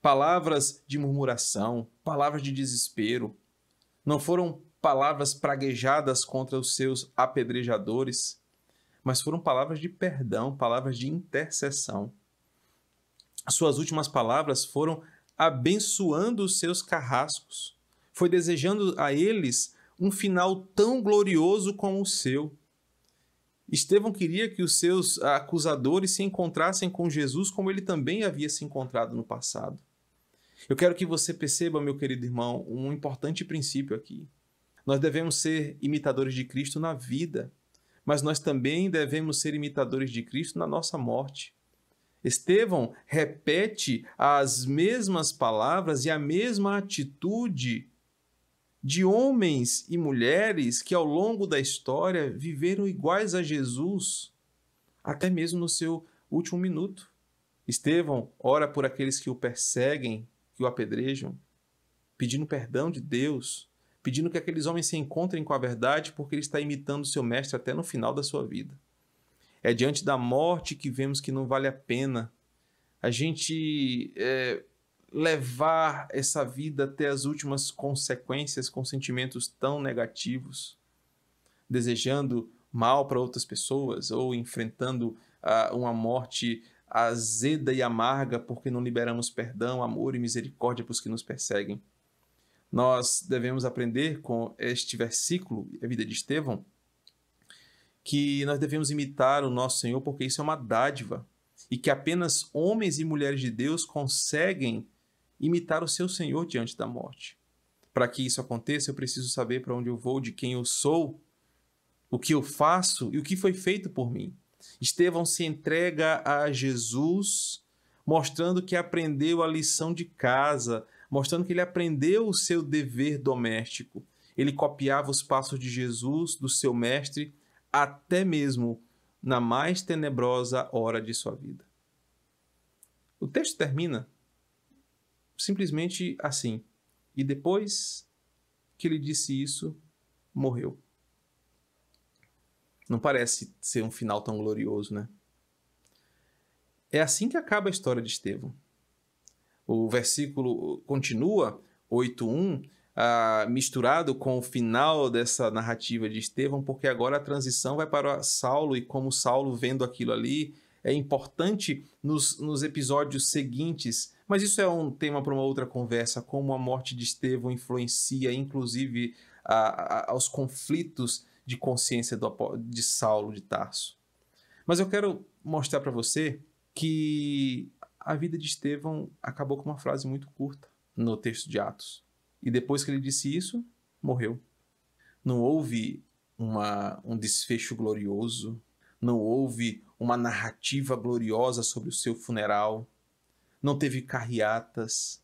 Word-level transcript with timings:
palavras 0.00 0.82
de 0.86 0.98
murmuração, 0.98 1.88
palavras 2.04 2.42
de 2.42 2.52
desespero. 2.52 3.36
Não 4.04 4.18
foram 4.18 4.62
palavras 4.80 5.34
praguejadas 5.34 6.24
contra 6.24 6.58
os 6.58 6.74
seus 6.74 7.12
apedrejadores, 7.16 8.40
mas 9.02 9.20
foram 9.20 9.40
palavras 9.40 9.80
de 9.80 9.88
perdão, 9.88 10.56
palavras 10.56 10.98
de 10.98 11.08
intercessão. 11.08 12.12
Suas 13.48 13.78
últimas 13.78 14.08
palavras 14.08 14.64
foram 14.64 15.02
abençoando 15.36 16.44
os 16.44 16.58
seus 16.58 16.82
carrascos. 16.82 17.76
Foi 18.12 18.28
desejando 18.28 18.94
a 18.98 19.12
eles 19.12 19.74
um 19.98 20.10
final 20.10 20.56
tão 20.74 21.02
glorioso 21.02 21.74
como 21.74 22.00
o 22.00 22.06
seu. 22.06 22.52
Estevão 23.68 24.12
queria 24.12 24.48
que 24.48 24.62
os 24.62 24.78
seus 24.78 25.20
acusadores 25.20 26.12
se 26.12 26.22
encontrassem 26.22 26.88
com 26.88 27.10
Jesus 27.10 27.50
como 27.50 27.70
ele 27.70 27.82
também 27.82 28.24
havia 28.24 28.48
se 28.48 28.64
encontrado 28.64 29.14
no 29.14 29.22
passado. 29.22 29.78
Eu 30.66 30.74
quero 30.74 30.94
que 30.94 31.04
você 31.04 31.34
perceba, 31.34 31.80
meu 31.80 31.96
querido 31.96 32.24
irmão, 32.24 32.64
um 32.68 32.92
importante 32.92 33.44
princípio 33.44 33.94
aqui. 33.94 34.26
Nós 34.86 34.98
devemos 34.98 35.36
ser 35.36 35.76
imitadores 35.82 36.32
de 36.32 36.44
Cristo 36.44 36.80
na 36.80 36.94
vida, 36.94 37.52
mas 38.04 38.22
nós 38.22 38.38
também 38.38 38.90
devemos 38.90 39.40
ser 39.40 39.54
imitadores 39.54 40.10
de 40.10 40.22
Cristo 40.22 40.58
na 40.58 40.66
nossa 40.66 40.96
morte. 40.96 41.54
Estevão 42.24 42.94
repete 43.06 44.06
as 44.16 44.64
mesmas 44.64 45.30
palavras 45.30 46.04
e 46.04 46.10
a 46.10 46.18
mesma 46.18 46.78
atitude 46.78 47.88
de 48.82 49.04
homens 49.04 49.84
e 49.88 49.98
mulheres 49.98 50.82
que 50.82 50.94
ao 50.94 51.04
longo 51.04 51.46
da 51.46 51.60
história 51.60 52.30
viveram 52.30 52.88
iguais 52.88 53.34
a 53.34 53.42
Jesus, 53.42 54.32
até 55.04 55.28
mesmo 55.28 55.60
no 55.60 55.68
seu 55.68 56.06
último 56.30 56.58
minuto. 56.58 57.10
Estevão 57.66 58.32
ora 58.38 58.66
por 58.66 58.86
aqueles 58.86 59.20
que 59.20 59.28
o 59.28 59.34
perseguem, 59.34 60.26
que 60.58 60.64
o 60.64 60.66
apedrejam, 60.66 61.38
pedindo 62.18 62.44
perdão 62.44 62.90
de 62.90 63.00
Deus, 63.00 63.70
pedindo 64.02 64.28
que 64.28 64.36
aqueles 64.36 64.66
homens 64.66 64.86
se 64.86 64.96
encontrem 64.96 65.44
com 65.44 65.54
a 65.54 65.58
verdade, 65.58 66.12
porque 66.12 66.34
ele 66.34 66.42
está 66.42 66.60
imitando 66.60 67.06
seu 67.06 67.22
mestre 67.22 67.54
até 67.54 67.72
no 67.72 67.84
final 67.84 68.12
da 68.12 68.24
sua 68.24 68.44
vida. 68.44 68.76
É 69.62 69.72
diante 69.72 70.04
da 70.04 70.18
morte 70.18 70.74
que 70.74 70.90
vemos 70.90 71.20
que 71.20 71.30
não 71.30 71.46
vale 71.46 71.68
a 71.68 71.72
pena 71.72 72.32
a 73.00 73.08
gente 73.08 74.12
é, 74.16 74.64
levar 75.12 76.08
essa 76.10 76.44
vida 76.44 76.84
até 76.84 77.06
as 77.06 77.24
últimas 77.24 77.70
consequências 77.70 78.68
com 78.68 78.84
sentimentos 78.84 79.46
tão 79.46 79.80
negativos, 79.80 80.76
desejando 81.70 82.50
mal 82.72 83.06
para 83.06 83.20
outras 83.20 83.44
pessoas 83.44 84.10
ou 84.10 84.34
enfrentando 84.34 85.16
uh, 85.40 85.76
uma 85.76 85.92
morte 85.92 86.64
azeda 86.90 87.72
e 87.72 87.82
amarga 87.82 88.38
porque 88.38 88.70
não 88.70 88.80
liberamos 88.80 89.30
perdão, 89.30 89.82
amor 89.82 90.14
e 90.14 90.18
misericórdia 90.18 90.84
para 90.84 90.92
os 90.92 91.00
que 91.00 91.08
nos 91.08 91.22
perseguem. 91.22 91.80
Nós 92.70 93.24
devemos 93.26 93.64
aprender 93.64 94.20
com 94.20 94.54
este 94.58 94.96
versículo, 94.96 95.68
a 95.82 95.86
vida 95.86 96.04
de 96.04 96.12
Estevão, 96.12 96.64
que 98.04 98.44
nós 98.44 98.58
devemos 98.58 98.90
imitar 98.90 99.44
o 99.44 99.50
nosso 99.50 99.80
Senhor 99.80 100.00
porque 100.00 100.24
isso 100.24 100.40
é 100.40 100.44
uma 100.44 100.56
dádiva 100.56 101.26
e 101.70 101.76
que 101.76 101.90
apenas 101.90 102.48
homens 102.52 102.98
e 102.98 103.04
mulheres 103.04 103.40
de 103.40 103.50
Deus 103.50 103.84
conseguem 103.84 104.86
imitar 105.40 105.82
o 105.82 105.88
seu 105.88 106.08
Senhor 106.08 106.46
diante 106.46 106.76
da 106.76 106.86
morte. 106.86 107.36
Para 107.92 108.08
que 108.08 108.24
isso 108.24 108.40
aconteça, 108.40 108.90
eu 108.90 108.94
preciso 108.94 109.28
saber 109.28 109.60
para 109.60 109.74
onde 109.74 109.88
eu 109.88 109.96
vou, 109.96 110.20
de 110.20 110.32
quem 110.32 110.52
eu 110.52 110.64
sou, 110.64 111.20
o 112.10 112.18
que 112.18 112.32
eu 112.32 112.42
faço 112.42 113.10
e 113.12 113.18
o 113.18 113.22
que 113.22 113.36
foi 113.36 113.52
feito 113.52 113.90
por 113.90 114.10
mim. 114.10 114.34
Estevão 114.80 115.24
se 115.24 115.44
entrega 115.44 116.22
a 116.24 116.52
Jesus, 116.52 117.64
mostrando 118.06 118.62
que 118.62 118.76
aprendeu 118.76 119.42
a 119.42 119.46
lição 119.46 119.92
de 119.92 120.04
casa, 120.04 120.86
mostrando 121.10 121.44
que 121.44 121.52
ele 121.52 121.60
aprendeu 121.60 122.28
o 122.28 122.34
seu 122.34 122.62
dever 122.62 123.18
doméstico. 123.18 124.04
Ele 124.36 124.52
copiava 124.52 125.10
os 125.10 125.22
passos 125.22 125.58
de 125.58 125.68
Jesus, 125.68 126.36
do 126.36 126.48
seu 126.48 126.72
mestre, 126.72 127.34
até 127.72 128.24
mesmo 128.24 128.80
na 129.22 129.40
mais 129.40 129.82
tenebrosa 129.82 130.68
hora 130.72 131.02
de 131.02 131.12
sua 131.12 131.34
vida. 131.34 131.64
O 133.20 133.26
texto 133.26 133.56
termina 133.58 134.08
simplesmente 135.36 136.16
assim. 136.20 136.62
E 137.16 137.24
depois 137.24 138.06
que 138.76 138.86
ele 138.86 138.98
disse 138.98 139.40
isso, 139.40 139.76
morreu. 140.34 140.78
Não 142.88 142.98
parece 142.98 143.52
ser 143.60 143.82
um 143.82 143.90
final 143.90 144.20
tão 144.20 144.38
glorioso, 144.38 144.94
né? 144.94 145.08
É 146.90 147.00
assim 147.00 147.28
que 147.28 147.36
acaba 147.36 147.68
a 147.68 147.70
história 147.70 148.00
de 148.00 148.08
Estevão. 148.08 148.54
O 149.66 149.88
versículo 149.88 150.78
continua, 150.86 151.60
8.1, 151.90 152.66
ah, 152.96 153.46
misturado 153.48 154.14
com 154.14 154.38
o 154.38 154.42
final 154.42 155.10
dessa 155.10 155.50
narrativa 155.50 156.08
de 156.08 156.18
Estevão, 156.18 156.62
porque 156.62 156.88
agora 156.88 157.18
a 157.18 157.20
transição 157.20 157.76
vai 157.76 157.86
para 157.86 158.22
Saulo, 158.22 158.76
e 158.76 158.82
como 158.82 159.12
Saulo 159.12 159.54
vendo 159.54 159.84
aquilo 159.84 160.12
ali, 160.12 160.54
é 160.82 160.92
importante 160.92 161.84
nos, 162.02 162.38
nos 162.38 162.62
episódios 162.62 163.30
seguintes, 163.30 164.14
mas 164.26 164.42
isso 164.42 164.60
é 164.60 164.68
um 164.68 164.90
tema 164.90 165.22
para 165.22 165.34
uma 165.34 165.42
outra 165.42 165.66
conversa, 165.66 166.22
como 166.22 166.52
a 166.54 166.58
morte 166.58 166.96
de 166.96 167.04
Estevão 167.04 167.50
influencia, 167.50 168.32
inclusive, 168.32 169.14
a, 169.44 169.54
a, 169.56 170.10
aos 170.10 170.28
conflitos 170.28 171.24
de 171.48 171.56
consciência 171.56 172.14
do, 172.14 172.36
de 172.58 172.82
Saulo 172.82 173.32
de 173.32 173.40
Tarso. 173.40 173.96
Mas 174.66 174.80
eu 174.80 174.86
quero 174.86 175.26
mostrar 175.42 175.80
para 175.80 175.90
você 175.90 176.42
que 176.74 177.72
a 177.98 178.14
vida 178.14 178.36
de 178.36 178.46
Estevão 178.46 179.10
acabou 179.22 179.56
com 179.56 179.70
uma 179.70 179.78
frase 179.78 180.06
muito 180.06 180.28
curta 180.32 180.68
no 180.94 181.16
texto 181.16 181.48
de 181.48 181.58
Atos. 181.58 182.04
E 182.42 182.50
depois 182.50 182.84
que 182.84 182.90
ele 182.90 183.00
disse 183.00 183.34
isso, 183.34 183.64
morreu. 184.02 184.38
Não 185.24 185.40
houve 185.40 186.04
uma, 186.36 187.00
um 187.02 187.16
desfecho 187.16 187.74
glorioso, 187.74 188.60
não 189.00 189.18
houve 189.18 189.82
uma 189.98 190.18
narrativa 190.18 190.96
gloriosa 190.96 191.62
sobre 191.62 191.88
o 191.88 191.92
seu 191.92 192.14
funeral, 192.14 192.86
não 193.62 193.78
teve 193.78 194.02
carreatas, 194.02 195.22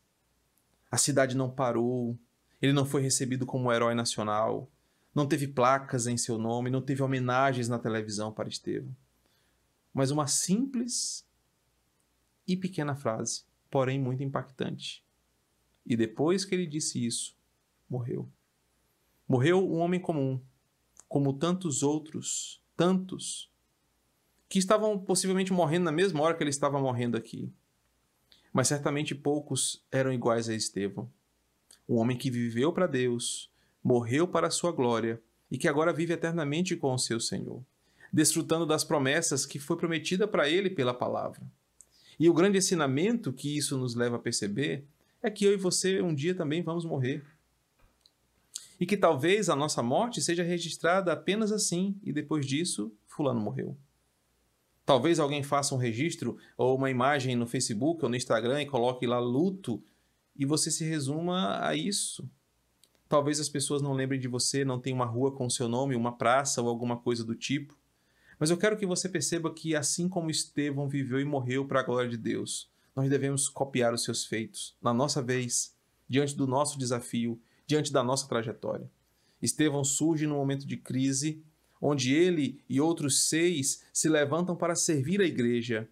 a 0.91 0.97
cidade 0.97 1.37
não 1.37 1.51
parou, 1.51 2.18
ele 2.62 2.72
não 2.72 2.87
foi 2.87 3.03
recebido 3.03 3.45
como 3.45 3.70
herói 3.70 3.95
nacional, 3.95 4.70
não 5.14 5.26
teve 5.26 5.46
placas 5.46 6.06
em 6.06 6.16
seu 6.16 6.36
nome, 6.36 6.70
não 6.70 6.82
teve 6.82 7.02
homenagens 7.02 7.68
na 7.68 7.78
televisão 7.78 8.32
para 8.32 8.48
Estevão. 8.48 8.94
Mas 9.92 10.10
uma 10.10 10.26
simples 10.26 11.24
e 12.46 12.56
pequena 12.56 12.96
frase, 12.96 13.44
porém 13.70 14.00
muito 14.00 14.22
impactante. 14.22 15.04
E 15.86 15.96
depois 15.96 16.44
que 16.44 16.54
ele 16.54 16.66
disse 16.66 17.04
isso, 17.04 17.36
morreu. 17.88 18.28
Morreu 19.28 19.64
um 19.64 19.78
homem 19.78 20.00
comum, 20.00 20.40
como 21.08 21.32
tantos 21.32 21.82
outros, 21.82 22.60
tantos, 22.76 23.50
que 24.48 24.58
estavam 24.58 24.98
possivelmente 24.98 25.52
morrendo 25.52 25.84
na 25.84 25.92
mesma 25.92 26.22
hora 26.22 26.36
que 26.36 26.42
ele 26.42 26.50
estava 26.50 26.80
morrendo 26.80 27.16
aqui. 27.16 27.52
Mas 28.52 28.68
certamente 28.68 29.14
poucos 29.14 29.84
eram 29.90 30.12
iguais 30.12 30.48
a 30.48 30.54
Estevão. 30.54 31.10
Um 31.88 31.96
homem 31.96 32.16
que 32.16 32.30
viveu 32.30 32.72
para 32.72 32.86
Deus, 32.86 33.50
morreu 33.85 34.26
para 34.26 34.47
a 34.47 34.51
sua 34.51 34.72
glória 34.72 35.20
e 35.51 35.59
que 35.59 35.68
agora 35.68 35.93
vive 35.93 36.14
eternamente 36.14 36.74
com 36.74 36.95
o 36.95 36.99
seu 36.99 37.20
Senhor, 37.20 37.62
desfrutando 38.11 38.64
das 38.64 38.82
promessas 38.82 39.45
que 39.45 39.59
foi 39.59 39.76
prometida 39.76 40.26
para 40.26 40.49
ele 40.49 40.70
pela 40.70 40.95
palavra. 40.95 41.43
E 42.18 42.30
o 42.30 42.35
grande 42.35 42.59
ensinamento 42.59 43.32
que 43.32 43.55
isso 43.55 43.76
nos 43.76 43.95
leva 43.95 44.16
a 44.16 44.20
perceber 44.20 44.85
é 45.22 45.30
que 45.30 45.45
eu 45.45 45.53
e 45.53 45.57
você 45.57 46.01
um 46.01 46.14
dia 46.14 46.35
também 46.35 46.62
vamos 46.62 46.85
morrer. 46.85 47.22
E 48.80 48.87
que 48.87 48.97
talvez 48.97 49.49
a 49.49 49.57
nossa 49.57 49.82
morte 49.82 50.20
seja 50.20 50.43
registrada 50.43 51.12
apenas 51.12 51.53
assim 51.53 51.99
e 52.03 52.12
depois 52.12 52.47
disso, 52.47 52.93
Fulano 53.07 53.41
morreu. 53.41 53.76
Talvez 54.85 55.18
alguém 55.18 55.43
faça 55.43 55.74
um 55.74 55.78
registro 55.78 56.37
ou 56.57 56.76
uma 56.76 56.91
imagem 56.91 57.37
no 57.37 57.47
Facebook 57.47 58.03
ou 58.03 58.11
no 58.11 58.16
Instagram 58.16 58.62
e 58.62 58.66
coloque 58.66 59.07
lá 59.07 59.18
luto 59.18 59.82
e 60.37 60.45
você 60.45 60.70
se 60.70 60.85
resuma 60.85 61.64
a 61.66 61.74
isso. 61.74 62.28
Talvez 63.09 63.38
as 63.38 63.48
pessoas 63.48 63.82
não 63.82 63.92
lembrem 63.92 64.18
de 64.18 64.28
você, 64.28 64.64
não 64.64 64.80
tenham 64.80 64.96
uma 64.96 65.05
rua 65.05 65.32
com 65.32 65.48
seu 65.48 65.68
nome, 65.68 65.94
uma 65.94 66.16
praça 66.16 66.62
ou 66.62 66.68
alguma 66.68 66.96
coisa 66.96 67.24
do 67.24 67.34
tipo. 67.34 67.76
Mas 68.38 68.50
eu 68.50 68.57
quero 68.57 68.76
que 68.76 68.86
você 68.86 69.09
perceba 69.09 69.52
que, 69.52 69.76
assim 69.76 70.09
como 70.09 70.30
Estevão 70.30 70.88
viveu 70.88 71.20
e 71.20 71.24
morreu 71.24 71.66
para 71.66 71.80
a 71.80 71.82
glória 71.82 72.11
de 72.11 72.16
Deus, 72.16 72.70
nós 72.94 73.09
devemos 73.09 73.48
copiar 73.48 73.92
os 73.92 74.02
seus 74.02 74.24
feitos, 74.24 74.76
na 74.80 74.92
nossa 74.92 75.22
vez, 75.22 75.76
diante 76.09 76.36
do 76.36 76.46
nosso 76.46 76.78
desafio, 76.78 77.40
diante 77.66 77.92
da 77.92 78.02
nossa 78.02 78.28
trajetória. 78.28 78.90
Estevão 79.40 79.84
surge 79.84 80.26
num 80.26 80.36
momento 80.36 80.66
de 80.66 80.76
crise, 80.76 81.42
onde 81.80 82.14
ele 82.14 82.62
e 82.68 82.80
outros 82.80 83.24
seis 83.24 83.84
se 83.92 84.09
levantam 84.09 84.57
para 84.57 84.74
servir 84.74 85.20
a 85.20 85.24
igreja 85.24 85.88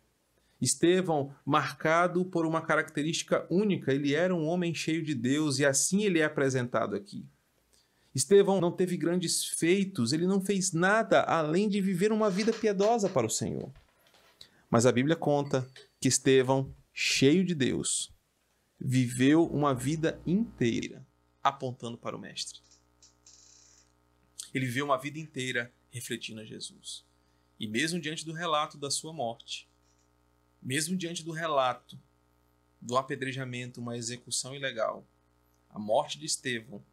Estevão, 0.63 1.35
marcado 1.45 2.25
por 2.25 2.47
uma 2.47 2.63
característica 2.63 3.45
única, 3.51 3.93
ele 3.93 4.15
era 4.15 4.33
um 4.33 4.47
homem 4.47 4.73
cheio 4.73 5.03
de 5.03 5.13
Deus 5.13 5.59
e 5.59 5.65
assim 5.67 6.05
ele 6.05 6.21
é 6.21 6.25
apresentado 6.25 6.95
aqui. 6.95 7.27
Estevão 8.15 8.61
não 8.61 8.71
teve 8.71 8.97
grandes 8.97 9.45
feitos, 9.45 10.13
ele 10.13 10.25
não 10.25 10.41
fez 10.41 10.73
nada 10.73 11.23
além 11.23 11.69
de 11.69 11.81
viver 11.81 12.13
uma 12.13 12.31
vida 12.31 12.53
piedosa 12.53 13.09
para 13.09 13.27
o 13.27 13.31
Senhor. 13.31 13.73
Mas 14.71 14.87
a 14.87 14.93
Bíblia 14.93 15.17
conta 15.17 15.69
que 16.01 16.07
Estevão, 16.07 16.73
cheio 16.93 17.45
de 17.45 17.57
Deus, 17.57 18.13
viveu 18.81 19.45
uma 19.47 19.75
vida 19.75 20.21
inteira 20.25 21.05
apontando 21.43 21.99
para 21.99 22.17
o 22.17 22.21
Mestre. 22.21 22.61
Ele 24.55 24.67
viveu 24.67 24.85
uma 24.85 24.99
vida 24.99 25.19
inteira 25.19 25.73
refletindo 25.91 26.41
a 26.41 26.45
Jesus. 26.45 27.05
E 27.59 27.67
mesmo 27.67 28.01
diante 28.01 28.25
do 28.25 28.33
relato 28.33 28.79
da 28.79 28.91
sua 28.91 29.13
morte, 29.13 29.69
mesmo 30.63 30.97
diante 30.97 31.25
do 31.25 31.33
relato 31.33 31.99
do 32.81 32.97
apedrejamento, 32.97 33.81
uma 33.81 33.97
execução 33.97 34.55
ilegal, 34.55 35.05
a 35.69 35.79
morte 35.79 36.19
de 36.19 36.27
Estevão 36.27 36.85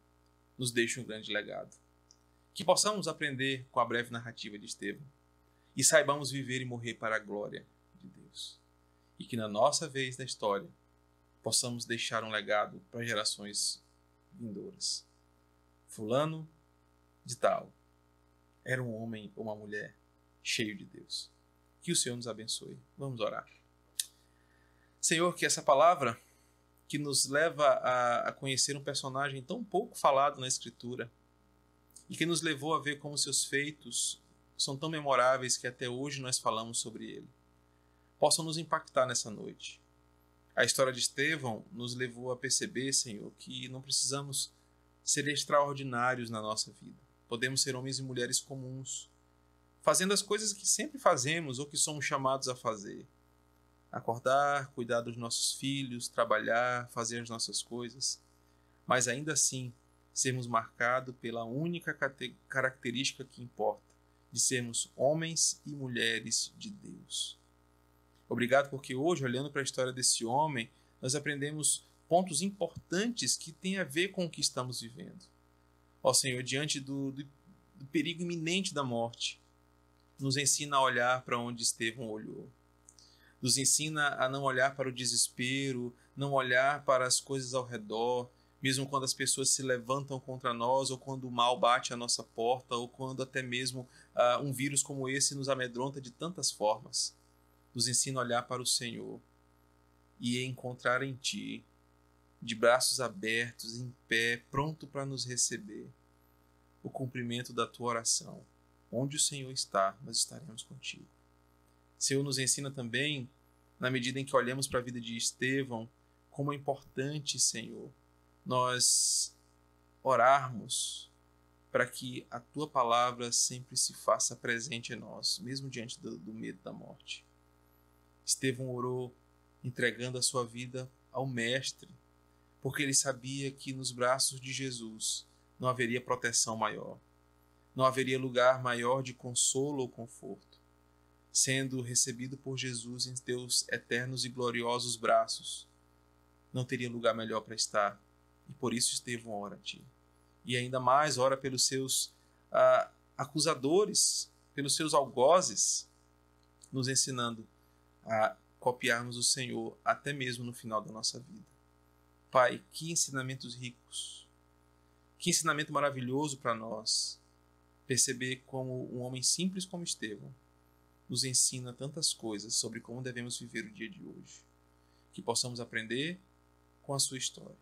nos 0.58 0.70
deixa 0.70 1.00
um 1.00 1.04
grande 1.04 1.32
legado. 1.32 1.76
Que 2.52 2.64
possamos 2.64 3.06
aprender 3.06 3.66
com 3.70 3.80
a 3.80 3.84
breve 3.84 4.10
narrativa 4.10 4.58
de 4.58 4.66
Estevão 4.66 5.06
e 5.76 5.84
saibamos 5.84 6.30
viver 6.30 6.60
e 6.60 6.64
morrer 6.64 6.94
para 6.94 7.16
a 7.16 7.20
glória 7.20 7.64
de 7.94 8.08
Deus. 8.08 8.58
E 9.18 9.24
que 9.24 9.36
na 9.36 9.48
nossa 9.48 9.88
vez 9.88 10.16
da 10.16 10.24
história 10.24 10.68
possamos 11.42 11.84
deixar 11.84 12.24
um 12.24 12.30
legado 12.30 12.80
para 12.90 13.04
gerações 13.04 13.82
vindouras. 14.32 15.06
Fulano 15.88 16.48
de 17.24 17.36
tal 17.36 17.72
era 18.64 18.82
um 18.82 18.94
homem 18.94 19.32
ou 19.34 19.44
uma 19.44 19.56
mulher 19.56 19.94
cheio 20.42 20.76
de 20.76 20.84
Deus. 20.84 21.30
Que 21.82 21.92
o 21.92 21.96
Senhor 21.96 22.16
nos 22.16 22.28
abençoe. 22.28 22.78
Vamos 22.96 23.20
orar. 23.20 23.59
Senhor, 25.00 25.34
que 25.34 25.46
essa 25.46 25.62
palavra 25.62 26.20
que 26.86 26.98
nos 26.98 27.26
leva 27.26 27.66
a, 27.66 28.28
a, 28.28 28.32
conhecer 28.32 28.76
um 28.76 28.82
personagem 28.82 29.42
tão 29.42 29.64
pouco 29.64 29.96
falado 29.96 30.40
na 30.40 30.46
Escritura 30.46 31.10
e 32.08 32.16
que 32.16 32.26
nos 32.26 32.42
levou 32.42 32.74
a 32.74 32.80
ver 32.80 32.98
como 32.98 33.16
seus 33.16 33.44
feitos 33.44 34.20
são 34.58 34.76
tão 34.76 34.90
memoráveis 34.90 35.56
que 35.56 35.66
até 35.66 35.88
hoje 35.88 36.20
nós 36.20 36.38
falamos 36.38 36.80
sobre 36.80 37.08
ele, 37.08 37.28
possam 38.18 38.44
nos 38.44 38.58
impactar 38.58 39.06
nessa 39.06 39.30
noite. 39.30 39.80
A 40.54 40.64
história 40.64 40.92
de 40.92 40.98
Estevão 40.98 41.64
nos 41.72 41.94
levou 41.94 42.30
a 42.30 42.36
perceber, 42.36 42.92
Senhor, 42.92 43.32
que 43.38 43.68
não 43.68 43.80
precisamos 43.80 44.52
ser 45.02 45.26
extraordinários 45.28 46.28
na 46.28 46.42
nossa 46.42 46.72
vida. 46.72 46.98
Podemos 47.26 47.62
ser 47.62 47.74
homens 47.74 47.98
e 47.98 48.02
mulheres 48.02 48.40
comuns, 48.40 49.08
fazendo 49.80 50.12
as 50.12 50.20
coisas 50.20 50.52
que 50.52 50.68
sempre 50.68 50.98
fazemos 50.98 51.58
ou 51.58 51.66
que 51.66 51.76
somos 51.78 52.04
chamados 52.04 52.48
a 52.48 52.54
fazer 52.54 53.06
acordar, 53.90 54.68
cuidar 54.72 55.00
dos 55.00 55.16
nossos 55.16 55.54
filhos, 55.54 56.08
trabalhar, 56.08 56.88
fazer 56.90 57.20
as 57.20 57.28
nossas 57.28 57.62
coisas, 57.62 58.22
mas 58.86 59.08
ainda 59.08 59.32
assim 59.32 59.72
sermos 60.12 60.46
marcados 60.46 61.14
pela 61.20 61.44
única 61.44 61.94
característica 62.48 63.24
que 63.24 63.42
importa, 63.42 63.82
de 64.30 64.38
sermos 64.38 64.92
homens 64.94 65.60
e 65.66 65.72
mulheres 65.72 66.52
de 66.56 66.70
Deus. 66.70 67.38
Obrigado 68.28 68.70
porque 68.70 68.94
hoje, 68.94 69.24
olhando 69.24 69.50
para 69.50 69.60
a 69.60 69.64
história 69.64 69.92
desse 69.92 70.24
homem, 70.24 70.70
nós 71.02 71.14
aprendemos 71.14 71.84
pontos 72.08 72.42
importantes 72.42 73.36
que 73.36 73.50
têm 73.50 73.78
a 73.78 73.84
ver 73.84 74.08
com 74.08 74.24
o 74.24 74.30
que 74.30 74.40
estamos 74.40 74.80
vivendo. 74.80 75.24
Ó 76.02 76.12
Senhor, 76.12 76.42
diante 76.42 76.78
do, 76.78 77.10
do, 77.10 77.24
do 77.74 77.86
perigo 77.86 78.22
iminente 78.22 78.72
da 78.72 78.84
morte, 78.84 79.40
nos 80.18 80.36
ensina 80.36 80.76
a 80.76 80.82
olhar 80.82 81.22
para 81.22 81.38
onde 81.38 81.62
Estevão 81.62 82.08
olhou 82.08 82.48
nos 83.40 83.56
ensina 83.56 84.16
a 84.16 84.28
não 84.28 84.42
olhar 84.42 84.76
para 84.76 84.88
o 84.88 84.92
desespero, 84.92 85.94
não 86.16 86.32
olhar 86.32 86.84
para 86.84 87.06
as 87.06 87.20
coisas 87.20 87.54
ao 87.54 87.64
redor, 87.64 88.30
mesmo 88.62 88.86
quando 88.86 89.04
as 89.04 89.14
pessoas 89.14 89.50
se 89.50 89.62
levantam 89.62 90.20
contra 90.20 90.52
nós, 90.52 90.90
ou 90.90 90.98
quando 90.98 91.26
o 91.26 91.30
mal 91.30 91.58
bate 91.58 91.94
à 91.94 91.96
nossa 91.96 92.22
porta, 92.22 92.76
ou 92.76 92.88
quando 92.88 93.22
até 93.22 93.42
mesmo 93.42 93.88
uh, 94.14 94.42
um 94.42 94.52
vírus 94.52 94.82
como 94.82 95.08
esse 95.08 95.34
nos 95.34 95.48
amedronta 95.48 96.00
de 96.00 96.10
tantas 96.10 96.50
formas. 96.50 97.16
Nos 97.74 97.88
ensina 97.88 98.20
a 98.20 98.22
olhar 98.22 98.42
para 98.42 98.60
o 98.60 98.66
Senhor 98.66 99.20
e 100.20 100.44
encontrar 100.44 101.02
em 101.02 101.14
Ti, 101.14 101.64
de 102.42 102.54
braços 102.54 103.00
abertos, 103.00 103.80
em 103.80 103.94
pé, 104.06 104.42
pronto 104.50 104.86
para 104.86 105.06
nos 105.06 105.24
receber, 105.24 105.88
o 106.82 106.90
cumprimento 106.90 107.52
da 107.52 107.66
Tua 107.66 107.88
oração. 107.88 108.44
Onde 108.92 109.16
o 109.16 109.20
Senhor 109.20 109.50
está, 109.52 109.96
nós 110.02 110.18
estaremos 110.18 110.62
contigo. 110.62 111.06
Senhor 112.00 112.24
nos 112.24 112.38
ensina 112.38 112.70
também, 112.70 113.28
na 113.78 113.90
medida 113.90 114.18
em 114.18 114.24
que 114.24 114.34
olhamos 114.34 114.66
para 114.66 114.80
a 114.80 114.82
vida 114.82 114.98
de 114.98 115.18
Estevão, 115.18 115.86
como 116.30 116.50
é 116.50 116.56
importante, 116.56 117.38
Senhor, 117.38 117.92
nós 118.44 119.36
orarmos 120.02 121.12
para 121.70 121.86
que 121.86 122.26
a 122.30 122.40
tua 122.40 122.66
palavra 122.66 123.30
sempre 123.30 123.76
se 123.76 123.92
faça 123.92 124.34
presente 124.34 124.94
em 124.94 124.96
nós, 124.96 125.38
mesmo 125.40 125.68
diante 125.68 126.00
do, 126.00 126.16
do 126.16 126.32
medo 126.32 126.58
da 126.62 126.72
morte. 126.72 127.22
Estevão 128.24 128.70
orou 128.70 129.14
entregando 129.62 130.16
a 130.16 130.22
sua 130.22 130.46
vida 130.46 130.90
ao 131.12 131.26
Mestre, 131.26 131.94
porque 132.62 132.82
ele 132.82 132.94
sabia 132.94 133.52
que 133.52 133.74
nos 133.74 133.92
braços 133.92 134.40
de 134.40 134.54
Jesus 134.54 135.28
não 135.58 135.68
haveria 135.68 136.00
proteção 136.00 136.56
maior, 136.56 136.98
não 137.76 137.84
haveria 137.84 138.18
lugar 138.18 138.62
maior 138.62 139.02
de 139.02 139.12
consolo 139.12 139.82
ou 139.82 139.88
conforto. 139.88 140.49
Sendo 141.32 141.80
recebido 141.80 142.36
por 142.36 142.58
Jesus 142.58 143.06
em 143.06 143.14
teus 143.14 143.66
eternos 143.68 144.24
e 144.24 144.28
gloriosos 144.28 144.96
braços, 144.96 145.66
não 146.52 146.64
teria 146.64 146.90
lugar 146.90 147.14
melhor 147.14 147.40
para 147.42 147.54
estar, 147.54 148.00
e 148.48 148.52
por 148.54 148.74
isso 148.74 148.92
Estevão 148.92 149.32
ora 149.32 149.54
a 149.54 149.58
ti. 149.58 149.84
E 150.44 150.56
ainda 150.56 150.80
mais 150.80 151.18
ora 151.18 151.36
pelos 151.36 151.64
seus 151.64 152.12
ah, 152.50 152.90
acusadores, 153.16 154.30
pelos 154.54 154.74
seus 154.74 154.92
algozes, 154.92 155.88
nos 156.72 156.88
ensinando 156.88 157.46
a 158.04 158.36
copiarmos 158.58 159.16
o 159.16 159.22
Senhor 159.22 159.78
até 159.84 160.12
mesmo 160.12 160.44
no 160.44 160.52
final 160.52 160.80
da 160.82 160.92
nossa 160.92 161.20
vida. 161.20 161.46
Pai, 162.30 162.62
que 162.72 162.90
ensinamentos 162.90 163.54
ricos, 163.54 164.26
que 165.18 165.30
ensinamento 165.30 165.72
maravilhoso 165.72 166.38
para 166.38 166.54
nós 166.54 167.20
perceber 167.86 168.42
como 168.46 168.88
um 168.94 169.00
homem 169.00 169.22
simples 169.22 169.64
como 169.64 169.84
Estevão 169.84 170.32
nos 171.10 171.24
ensina 171.24 171.72
tantas 171.72 172.14
coisas 172.14 172.54
sobre 172.54 172.80
como 172.80 173.02
devemos 173.02 173.36
viver 173.36 173.64
o 173.64 173.72
dia 173.72 173.90
de 173.90 174.00
hoje. 174.04 174.44
Que 175.12 175.20
possamos 175.20 175.58
aprender 175.58 176.20
com 176.82 176.94
a 176.94 177.00
sua 177.00 177.18
história. 177.18 177.58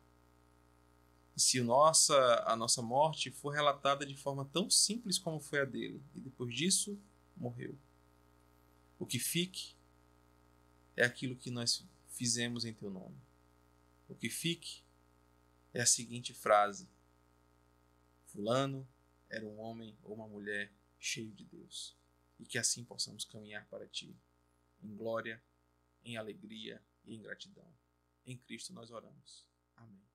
E 1.35 1.41
se 1.41 1.59
nossa, 1.63 2.45
a 2.47 2.55
nossa 2.55 2.83
morte 2.83 3.31
for 3.31 3.51
relatada 3.51 4.05
de 4.05 4.15
forma 4.15 4.45
tão 4.53 4.69
simples 4.69 5.19
como 5.19 5.41
foi 5.41 5.61
a 5.61 5.65
dele, 5.65 6.03
e 6.15 6.21
depois 6.21 6.55
disso 6.55 7.01
morreu, 7.35 7.79
o 8.99 9.07
que 9.07 9.19
fique 9.19 9.75
é 10.95 11.05
aquilo 11.05 11.37
que 11.37 11.51
nós 11.51 11.83
fizemos 12.09 12.67
em 12.67 12.75
teu 12.75 12.91
nome. 12.91 13.17
O 14.09 14.15
que 14.15 14.29
fique 14.29 14.83
é 15.73 15.81
a 15.81 15.87
seguinte 15.87 16.35
frase: 16.35 16.87
Fulano 18.27 18.87
era 19.31 19.47
um 19.47 19.59
homem 19.61 19.97
ou 20.03 20.17
uma 20.17 20.27
mulher 20.27 20.71
cheio 20.99 21.33
de 21.33 21.45
Deus. 21.45 21.97
E 22.39 22.47
que 22.47 22.59
assim 22.59 22.85
possamos 22.85 23.25
caminhar 23.25 23.67
para 23.69 23.87
ti, 23.87 24.17
em 24.83 24.95
glória, 24.97 25.43
em 26.05 26.17
alegria 26.17 26.83
e 27.05 27.15
em 27.15 27.23
gratidão. 27.23 27.73
Em 28.25 28.37
Cristo 28.37 28.73
nós 28.73 28.91
oramos. 28.91 29.47
Amém. 29.77 30.08